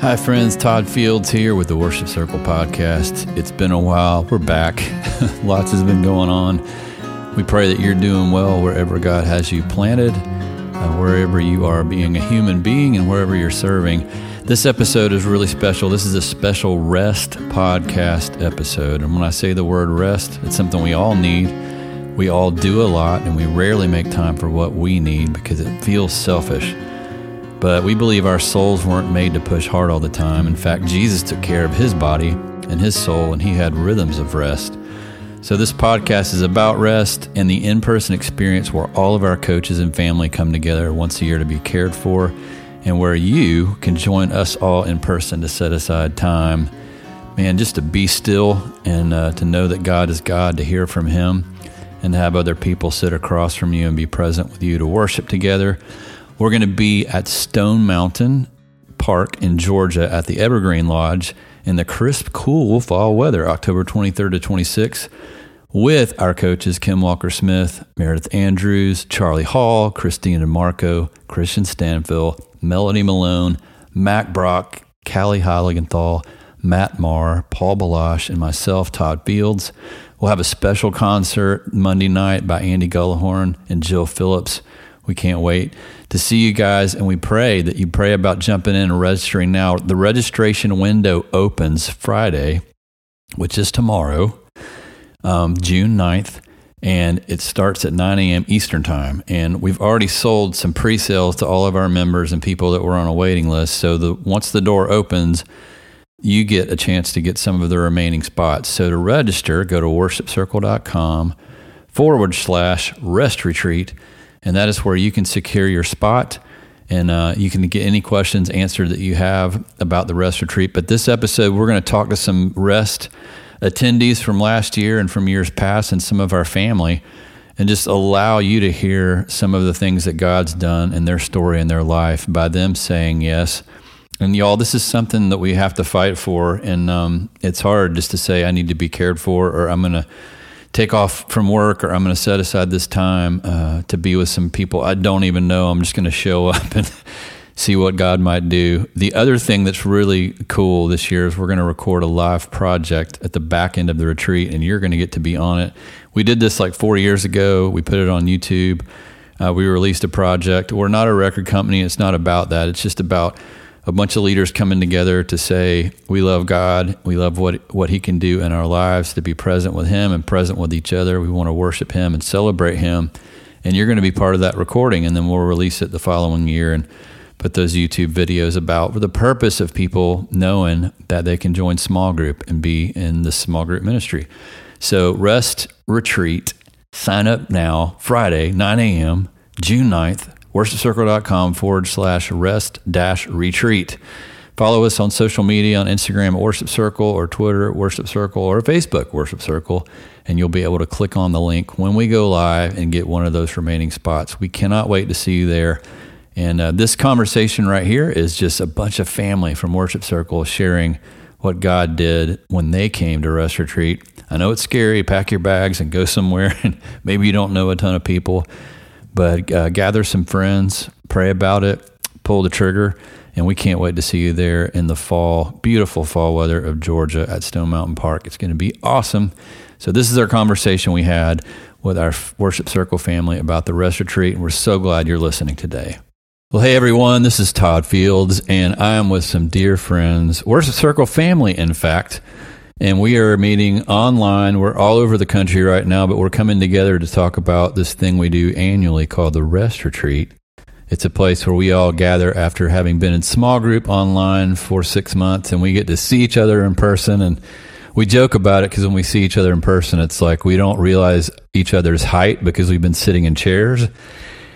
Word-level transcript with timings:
Hi, 0.00 0.16
friends. 0.16 0.56
Todd 0.56 0.88
Fields 0.88 1.28
here 1.28 1.54
with 1.54 1.68
the 1.68 1.76
Worship 1.76 2.08
Circle 2.08 2.38
podcast. 2.38 3.36
It's 3.36 3.52
been 3.52 3.70
a 3.70 3.78
while. 3.78 4.24
We're 4.24 4.38
back. 4.38 4.76
Lots 5.44 5.72
has 5.72 5.82
been 5.82 6.00
going 6.00 6.30
on. 6.30 6.56
We 7.36 7.42
pray 7.42 7.68
that 7.68 7.82
you're 7.82 7.94
doing 7.94 8.32
well 8.32 8.62
wherever 8.62 8.98
God 8.98 9.24
has 9.24 9.52
you 9.52 9.62
planted, 9.64 10.14
uh, 10.14 10.96
wherever 10.96 11.38
you 11.38 11.66
are 11.66 11.84
being 11.84 12.16
a 12.16 12.28
human 12.30 12.62
being, 12.62 12.96
and 12.96 13.10
wherever 13.10 13.36
you're 13.36 13.50
serving. 13.50 14.08
This 14.42 14.64
episode 14.64 15.12
is 15.12 15.26
really 15.26 15.46
special. 15.46 15.90
This 15.90 16.06
is 16.06 16.14
a 16.14 16.22
special 16.22 16.78
rest 16.78 17.32
podcast 17.50 18.42
episode. 18.42 19.02
And 19.02 19.14
when 19.14 19.22
I 19.22 19.28
say 19.28 19.52
the 19.52 19.64
word 19.64 19.90
rest, 19.90 20.40
it's 20.44 20.56
something 20.56 20.82
we 20.82 20.94
all 20.94 21.14
need. 21.14 22.16
We 22.16 22.30
all 22.30 22.50
do 22.50 22.80
a 22.80 22.88
lot, 22.88 23.20
and 23.20 23.36
we 23.36 23.44
rarely 23.44 23.86
make 23.86 24.10
time 24.10 24.38
for 24.38 24.48
what 24.48 24.72
we 24.72 24.98
need 24.98 25.34
because 25.34 25.60
it 25.60 25.84
feels 25.84 26.14
selfish. 26.14 26.74
But 27.60 27.84
we 27.84 27.94
believe 27.94 28.24
our 28.24 28.38
souls 28.38 28.86
weren't 28.86 29.12
made 29.12 29.34
to 29.34 29.40
push 29.40 29.68
hard 29.68 29.90
all 29.90 30.00
the 30.00 30.08
time. 30.08 30.46
In 30.46 30.56
fact, 30.56 30.86
Jesus 30.86 31.22
took 31.22 31.42
care 31.42 31.64
of 31.66 31.74
his 31.74 31.92
body 31.92 32.30
and 32.30 32.80
his 32.80 32.96
soul, 32.96 33.34
and 33.34 33.42
he 33.42 33.50
had 33.50 33.74
rhythms 33.74 34.18
of 34.18 34.34
rest. 34.34 34.78
So, 35.42 35.56
this 35.56 35.72
podcast 35.72 36.32
is 36.32 36.40
about 36.40 36.78
rest 36.78 37.28
and 37.36 37.50
the 37.50 37.64
in 37.64 37.82
person 37.82 38.14
experience 38.14 38.72
where 38.72 38.86
all 38.96 39.14
of 39.14 39.24
our 39.24 39.36
coaches 39.36 39.78
and 39.78 39.94
family 39.94 40.28
come 40.28 40.52
together 40.52 40.92
once 40.92 41.20
a 41.20 41.24
year 41.26 41.38
to 41.38 41.44
be 41.44 41.58
cared 41.60 41.94
for, 41.94 42.32
and 42.84 42.98
where 42.98 43.14
you 43.14 43.74
can 43.82 43.94
join 43.94 44.32
us 44.32 44.56
all 44.56 44.84
in 44.84 44.98
person 44.98 45.42
to 45.42 45.48
set 45.48 45.72
aside 45.72 46.16
time, 46.16 46.70
man, 47.36 47.58
just 47.58 47.74
to 47.74 47.82
be 47.82 48.06
still 48.06 48.72
and 48.86 49.12
uh, 49.12 49.32
to 49.32 49.44
know 49.44 49.68
that 49.68 49.82
God 49.82 50.08
is 50.08 50.22
God, 50.22 50.56
to 50.56 50.64
hear 50.64 50.86
from 50.86 51.06
Him, 51.06 51.44
and 52.02 52.14
to 52.14 52.18
have 52.18 52.36
other 52.36 52.54
people 52.54 52.90
sit 52.90 53.12
across 53.12 53.54
from 53.54 53.74
you 53.74 53.86
and 53.86 53.96
be 53.96 54.06
present 54.06 54.50
with 54.50 54.62
you 54.62 54.78
to 54.78 54.86
worship 54.86 55.28
together. 55.28 55.78
We're 56.40 56.48
going 56.48 56.62
to 56.62 56.66
be 56.66 57.06
at 57.06 57.28
Stone 57.28 57.84
Mountain 57.84 58.48
Park 58.96 59.42
in 59.42 59.58
Georgia 59.58 60.10
at 60.10 60.24
the 60.24 60.40
Evergreen 60.40 60.88
Lodge 60.88 61.34
in 61.66 61.76
the 61.76 61.84
crisp, 61.84 62.32
cool 62.32 62.80
fall 62.80 63.14
weather, 63.14 63.46
October 63.46 63.84
23rd 63.84 64.40
to 64.40 64.48
26th, 64.48 65.10
with 65.74 66.18
our 66.18 66.32
coaches 66.32 66.78
Kim 66.78 67.02
Walker 67.02 67.28
Smith, 67.28 67.86
Meredith 67.98 68.34
Andrews, 68.34 69.04
Charlie 69.04 69.42
Hall, 69.42 69.90
Christine 69.90 70.40
and 70.40 70.50
Marco, 70.50 71.10
Kristian 71.28 71.66
Stanfill, 71.66 72.42
Melody 72.62 73.02
Malone, 73.02 73.58
Mack 73.92 74.32
Brock, 74.32 74.86
Kalley 75.04 75.40
Heiligenthal, 75.40 76.24
Matt 76.62 76.98
Maher, 76.98 77.44
Paul 77.50 77.76
Baloche, 77.76 78.30
and 78.30 78.38
myself, 78.38 78.90
Todd 78.90 79.26
Fields. 79.26 79.74
We'll 80.18 80.30
have 80.30 80.40
a 80.40 80.44
special 80.44 80.90
concert 80.90 81.74
Monday 81.74 82.08
night 82.08 82.46
by 82.46 82.62
Andy 82.62 82.88
Gullahorn 82.88 83.56
and 83.68 83.82
Jill 83.82 84.06
Phillips. 84.06 84.62
We 85.10 85.16
can't 85.16 85.40
wait 85.40 85.72
to 86.10 86.20
see 86.20 86.36
you 86.36 86.52
guys, 86.52 86.94
and 86.94 87.04
we 87.04 87.16
pray 87.16 87.62
that 87.62 87.74
you 87.74 87.88
pray 87.88 88.12
about 88.12 88.38
jumping 88.38 88.76
in 88.76 88.82
and 88.92 89.00
registering 89.00 89.50
now. 89.50 89.74
The 89.74 89.96
registration 89.96 90.78
window 90.78 91.26
opens 91.32 91.88
Friday, 91.88 92.60
which 93.34 93.58
is 93.58 93.72
tomorrow, 93.72 94.38
um, 95.24 95.56
June 95.56 95.96
9th, 95.96 96.40
and 96.80 97.24
it 97.26 97.40
starts 97.40 97.84
at 97.84 97.92
9 97.92 98.20
a.m. 98.20 98.44
Eastern 98.46 98.84
Time. 98.84 99.24
And 99.26 99.60
we've 99.60 99.80
already 99.80 100.06
sold 100.06 100.54
some 100.54 100.72
pre 100.72 100.96
sales 100.96 101.34
to 101.36 101.46
all 101.48 101.66
of 101.66 101.74
our 101.74 101.88
members 101.88 102.32
and 102.32 102.40
people 102.40 102.70
that 102.70 102.84
were 102.84 102.94
on 102.94 103.08
a 103.08 103.12
waiting 103.12 103.48
list. 103.48 103.74
So 103.74 103.98
the, 103.98 104.14
once 104.14 104.52
the 104.52 104.60
door 104.60 104.92
opens, 104.92 105.44
you 106.22 106.44
get 106.44 106.70
a 106.70 106.76
chance 106.76 107.12
to 107.14 107.20
get 107.20 107.36
some 107.36 107.62
of 107.62 107.68
the 107.68 107.80
remaining 107.80 108.22
spots. 108.22 108.68
So 108.68 108.90
to 108.90 108.96
register, 108.96 109.64
go 109.64 109.80
to 109.80 109.88
worshipcircle.com 109.88 111.34
forward 111.88 112.36
slash 112.36 112.96
rest 113.00 113.44
retreat 113.44 113.92
and 114.42 114.56
that 114.56 114.68
is 114.68 114.84
where 114.84 114.96
you 114.96 115.12
can 115.12 115.24
secure 115.24 115.66
your 115.66 115.84
spot 115.84 116.38
and 116.90 117.08
uh, 117.10 117.34
you 117.36 117.50
can 117.50 117.62
get 117.68 117.86
any 117.86 118.00
questions 118.00 118.50
answered 118.50 118.88
that 118.88 118.98
you 118.98 119.14
have 119.14 119.64
about 119.78 120.08
the 120.08 120.14
rest 120.14 120.42
retreat. 120.42 120.72
But 120.72 120.88
this 120.88 121.08
episode, 121.08 121.54
we're 121.54 121.68
going 121.68 121.80
to 121.80 121.90
talk 121.90 122.08
to 122.10 122.16
some 122.16 122.52
rest 122.56 123.08
attendees 123.62 124.20
from 124.20 124.40
last 124.40 124.76
year 124.76 124.98
and 124.98 125.08
from 125.08 125.28
years 125.28 125.50
past 125.50 125.92
and 125.92 126.02
some 126.02 126.18
of 126.18 126.32
our 126.32 126.44
family 126.44 127.02
and 127.56 127.68
just 127.68 127.86
allow 127.86 128.38
you 128.38 128.58
to 128.60 128.72
hear 128.72 129.24
some 129.28 129.54
of 129.54 129.64
the 129.64 129.74
things 129.74 130.04
that 130.06 130.14
God's 130.14 130.54
done 130.54 130.92
in 130.92 131.04
their 131.04 131.18
story 131.18 131.60
and 131.60 131.70
their 131.70 131.84
life 131.84 132.26
by 132.28 132.48
them 132.48 132.74
saying 132.74 133.20
yes. 133.20 133.62
And 134.18 134.34
y'all, 134.34 134.56
this 134.56 134.74
is 134.74 134.82
something 134.82 135.28
that 135.28 135.38
we 135.38 135.54
have 135.54 135.74
to 135.74 135.84
fight 135.84 136.18
for. 136.18 136.56
And 136.56 136.90
um, 136.90 137.30
it's 137.40 137.60
hard 137.60 137.94
just 137.94 138.10
to 138.10 138.18
say, 138.18 138.44
I 138.44 138.50
need 138.50 138.68
to 138.68 138.74
be 138.74 138.88
cared 138.88 139.20
for 139.20 139.48
or 139.50 139.68
I'm 139.68 139.82
going 139.82 139.92
to 139.92 140.06
take 140.72 140.94
off 140.94 141.30
from 141.30 141.48
work 141.48 141.82
or 141.82 141.92
I'm 141.92 142.02
going 142.04 142.14
to 142.14 142.20
set 142.20 142.40
aside 142.40 142.70
this 142.70 142.86
time 142.86 143.40
uh, 143.44 143.82
to 143.88 143.98
be 143.98 144.14
with 144.16 144.28
some 144.28 144.50
people 144.50 144.82
I 144.82 144.94
don't 144.94 145.24
even 145.24 145.48
know. 145.48 145.70
I'm 145.70 145.80
just 145.80 145.94
going 145.94 146.04
to 146.04 146.10
show 146.10 146.46
up 146.48 146.74
and 146.74 146.90
see 147.60 147.76
what 147.76 147.96
God 147.96 148.20
might 148.20 148.48
do. 148.48 148.88
The 148.96 149.14
other 149.14 149.36
thing 149.36 149.64
that's 149.64 149.84
really 149.84 150.32
cool 150.48 150.88
this 150.88 151.10
year 151.10 151.26
is 151.26 151.36
we're 151.36 151.46
going 151.46 151.58
to 151.58 151.64
record 151.64 152.02
a 152.02 152.06
live 152.06 152.50
project 152.50 153.18
at 153.22 153.34
the 153.34 153.40
back 153.40 153.76
end 153.76 153.90
of 153.90 153.98
the 153.98 154.06
retreat, 154.06 154.52
and 154.54 154.64
you're 154.64 154.80
going 154.80 154.92
to 154.92 154.96
get 154.96 155.12
to 155.12 155.20
be 155.20 155.36
on 155.36 155.60
it. 155.60 155.74
We 156.14 156.22
did 156.22 156.40
this 156.40 156.58
like 156.58 156.74
four 156.74 156.96
years 156.96 157.26
ago. 157.26 157.68
We 157.68 157.82
put 157.82 157.98
it 157.98 158.08
on 158.08 158.24
YouTube. 158.24 158.82
Uh, 159.38 159.52
we 159.52 159.66
released 159.66 160.04
a 160.04 160.08
project. 160.08 160.72
We're 160.72 160.88
not 160.88 161.06
a 161.06 161.12
record 161.12 161.46
company. 161.46 161.82
It's 161.82 161.98
not 161.98 162.14
about 162.14 162.50
that. 162.50 162.68
It's 162.68 162.82
just 162.82 162.98
about 162.98 163.38
a 163.84 163.92
bunch 163.92 164.16
of 164.16 164.22
leaders 164.22 164.52
coming 164.52 164.80
together 164.80 165.22
to 165.24 165.38
say 165.38 165.92
we 166.08 166.20
love 166.20 166.46
God, 166.46 166.98
we 167.04 167.16
love 167.16 167.38
what 167.38 167.74
what 167.74 167.90
He 167.90 168.00
can 168.00 168.18
do 168.18 168.40
in 168.40 168.52
our 168.52 168.66
lives, 168.66 169.14
to 169.14 169.22
be 169.22 169.34
present 169.34 169.74
with 169.74 169.88
Him 169.88 170.12
and 170.12 170.26
present 170.26 170.58
with 170.58 170.74
each 170.74 170.92
other. 170.92 171.20
We 171.20 171.28
want 171.28 171.48
to 171.48 171.52
worship 171.52 171.92
Him 171.92 172.14
and 172.14 172.22
celebrate 172.22 172.76
Him, 172.76 173.10
and 173.64 173.74
you're 173.74 173.86
going 173.86 173.96
to 173.96 174.02
be 174.02 174.12
part 174.12 174.34
of 174.34 174.40
that 174.40 174.56
recording, 174.56 175.06
and 175.06 175.16
then 175.16 175.28
we'll 175.28 175.38
release 175.38 175.82
it 175.82 175.92
the 175.92 175.98
following 175.98 176.48
year 176.48 176.72
and 176.72 176.86
put 177.38 177.54
those 177.54 177.74
YouTube 177.74 178.08
videos 178.08 178.54
about 178.54 178.92
for 178.92 179.00
the 179.00 179.08
purpose 179.08 179.60
of 179.60 179.72
people 179.72 180.28
knowing 180.30 180.92
that 181.08 181.24
they 181.24 181.38
can 181.38 181.54
join 181.54 181.78
small 181.78 182.12
group 182.12 182.44
and 182.48 182.60
be 182.60 182.90
in 182.90 183.22
the 183.22 183.32
small 183.32 183.64
group 183.64 183.82
ministry. 183.82 184.26
So 184.78 185.14
rest 185.14 185.68
retreat, 185.86 186.52
sign 186.92 187.26
up 187.26 187.48
now, 187.48 187.96
Friday, 187.98 188.52
9 188.52 188.78
a.m., 188.78 189.28
June 189.60 189.88
9th 189.88 190.34
worshipcircle.com 190.54 191.54
forward 191.54 191.86
slash 191.86 192.30
rest 192.30 192.78
dash 192.90 193.26
retreat. 193.26 193.98
Follow 194.56 194.84
us 194.84 195.00
on 195.00 195.10
social 195.10 195.42
media 195.42 195.78
on 195.78 195.86
Instagram 195.86 196.38
Worship 196.38 196.68
Circle 196.68 197.06
or 197.06 197.26
Twitter 197.26 197.72
Worship 197.72 198.06
Circle 198.06 198.42
or 198.42 198.60
Facebook 198.60 199.12
Worship 199.12 199.40
Circle, 199.40 199.88
and 200.26 200.38
you'll 200.38 200.50
be 200.50 200.64
able 200.64 200.78
to 200.78 200.86
click 200.86 201.16
on 201.16 201.32
the 201.32 201.40
link 201.40 201.78
when 201.78 201.94
we 201.94 202.08
go 202.08 202.28
live 202.28 202.76
and 202.76 202.92
get 202.92 203.06
one 203.06 203.24
of 203.24 203.32
those 203.32 203.56
remaining 203.56 203.90
spots. 203.90 204.38
We 204.38 204.50
cannot 204.50 204.88
wait 204.88 205.08
to 205.08 205.14
see 205.14 205.38
you 205.38 205.46
there. 205.46 205.80
And 206.36 206.60
uh, 206.60 206.72
this 206.72 206.94
conversation 206.94 207.66
right 207.66 207.86
here 207.86 208.10
is 208.10 208.36
just 208.36 208.60
a 208.60 208.66
bunch 208.66 208.98
of 208.98 209.08
family 209.08 209.54
from 209.54 209.72
Worship 209.72 210.04
Circle 210.04 210.44
sharing 210.44 210.98
what 211.38 211.60
God 211.60 211.96
did 211.96 212.38
when 212.48 212.70
they 212.70 212.88
came 212.88 213.22
to 213.22 213.30
Rest 213.30 213.58
Retreat. 213.58 214.02
I 214.28 214.36
know 214.36 214.50
it's 214.50 214.62
scary. 214.62 215.02
Pack 215.02 215.30
your 215.30 215.40
bags 215.40 215.80
and 215.80 215.90
go 215.90 216.04
somewhere, 216.04 216.54
and 216.62 216.78
maybe 217.02 217.26
you 217.26 217.32
don't 217.32 217.52
know 217.52 217.70
a 217.70 217.76
ton 217.76 217.94
of 217.94 218.04
people. 218.04 218.46
But 219.12 219.50
uh, 219.50 219.68
gather 219.70 220.04
some 220.04 220.24
friends, 220.24 220.88
pray 221.08 221.30
about 221.30 221.64
it, 221.64 221.80
pull 222.22 222.42
the 222.42 222.48
trigger, 222.48 222.96
and 223.36 223.46
we 223.46 223.54
can't 223.54 223.80
wait 223.80 223.96
to 223.96 224.02
see 224.02 224.18
you 224.18 224.32
there 224.32 224.66
in 224.66 224.86
the 224.86 224.96
fall, 224.96 225.58
beautiful 225.62 226.04
fall 226.04 226.34
weather 226.34 226.60
of 226.64 226.80
Georgia 226.80 227.26
at 227.28 227.42
Stone 227.42 227.70
Mountain 227.70 227.96
Park. 227.96 228.26
It's 228.26 228.36
going 228.36 228.50
to 228.50 228.56
be 228.56 228.74
awesome. 228.82 229.32
So, 229.78 229.92
this 229.92 230.10
is 230.10 230.18
our 230.18 230.28
conversation 230.28 230.92
we 230.92 231.02
had 231.02 231.42
with 231.82 231.98
our 231.98 232.12
Worship 232.38 232.68
Circle 232.68 232.98
family 232.98 233.38
about 233.38 233.66
the 233.66 233.74
rest 233.74 234.00
retreat, 234.00 234.34
and 234.34 234.42
we're 234.42 234.50
so 234.50 234.78
glad 234.78 235.08
you're 235.08 235.18
listening 235.18 235.56
today. 235.56 235.98
Well, 236.52 236.62
hey 236.62 236.74
everyone, 236.74 237.22
this 237.22 237.38
is 237.38 237.52
Todd 237.52 237.86
Fields, 237.86 238.42
and 238.48 238.74
I 238.76 238.96
am 238.96 239.08
with 239.08 239.24
some 239.24 239.48
dear 239.48 239.76
friends, 239.76 240.44
Worship 240.44 240.74
Circle 240.74 241.06
family, 241.06 241.56
in 241.56 241.74
fact 241.74 242.20
and 242.80 242.98
we 242.98 243.18
are 243.18 243.36
meeting 243.36 243.82
online. 243.82 244.58
We're 244.58 244.76
all 244.76 244.96
over 244.96 245.18
the 245.18 245.26
country 245.26 245.62
right 245.62 245.86
now, 245.86 246.06
but 246.06 246.16
we're 246.16 246.30
coming 246.30 246.60
together 246.60 246.98
to 246.98 247.06
talk 247.06 247.36
about 247.36 247.74
this 247.74 247.92
thing 247.92 248.16
we 248.16 248.30
do 248.30 248.54
annually 248.56 249.06
called 249.06 249.34
the 249.34 249.42
Rest 249.42 249.84
Retreat. 249.84 250.32
It's 250.88 251.04
a 251.04 251.10
place 251.10 251.46
where 251.46 251.54
we 251.54 251.72
all 251.72 251.92
gather 251.92 252.34
after 252.34 252.70
having 252.70 252.98
been 252.98 253.12
in 253.12 253.20
small 253.20 253.60
group 253.60 253.88
online 253.88 254.56
for 254.56 254.82
six 254.82 255.14
months, 255.14 255.52
and 255.52 255.60
we 255.60 255.74
get 255.74 255.88
to 255.88 255.96
see 255.96 256.22
each 256.22 256.38
other 256.38 256.64
in 256.64 256.74
person. 256.74 257.20
And 257.20 257.40
we 257.94 258.06
joke 258.06 258.34
about 258.34 258.64
it 258.64 258.70
because 258.70 258.84
when 258.84 258.94
we 258.94 259.02
see 259.02 259.24
each 259.24 259.36
other 259.36 259.52
in 259.52 259.60
person, 259.60 260.00
it's 260.00 260.22
like 260.22 260.46
we 260.46 260.56
don't 260.56 260.80
realize 260.80 261.30
each 261.52 261.74
other's 261.74 262.02
height 262.02 262.42
because 262.42 262.70
we've 262.70 262.80
been 262.80 262.94
sitting 262.94 263.24
in 263.24 263.34
chairs 263.34 263.88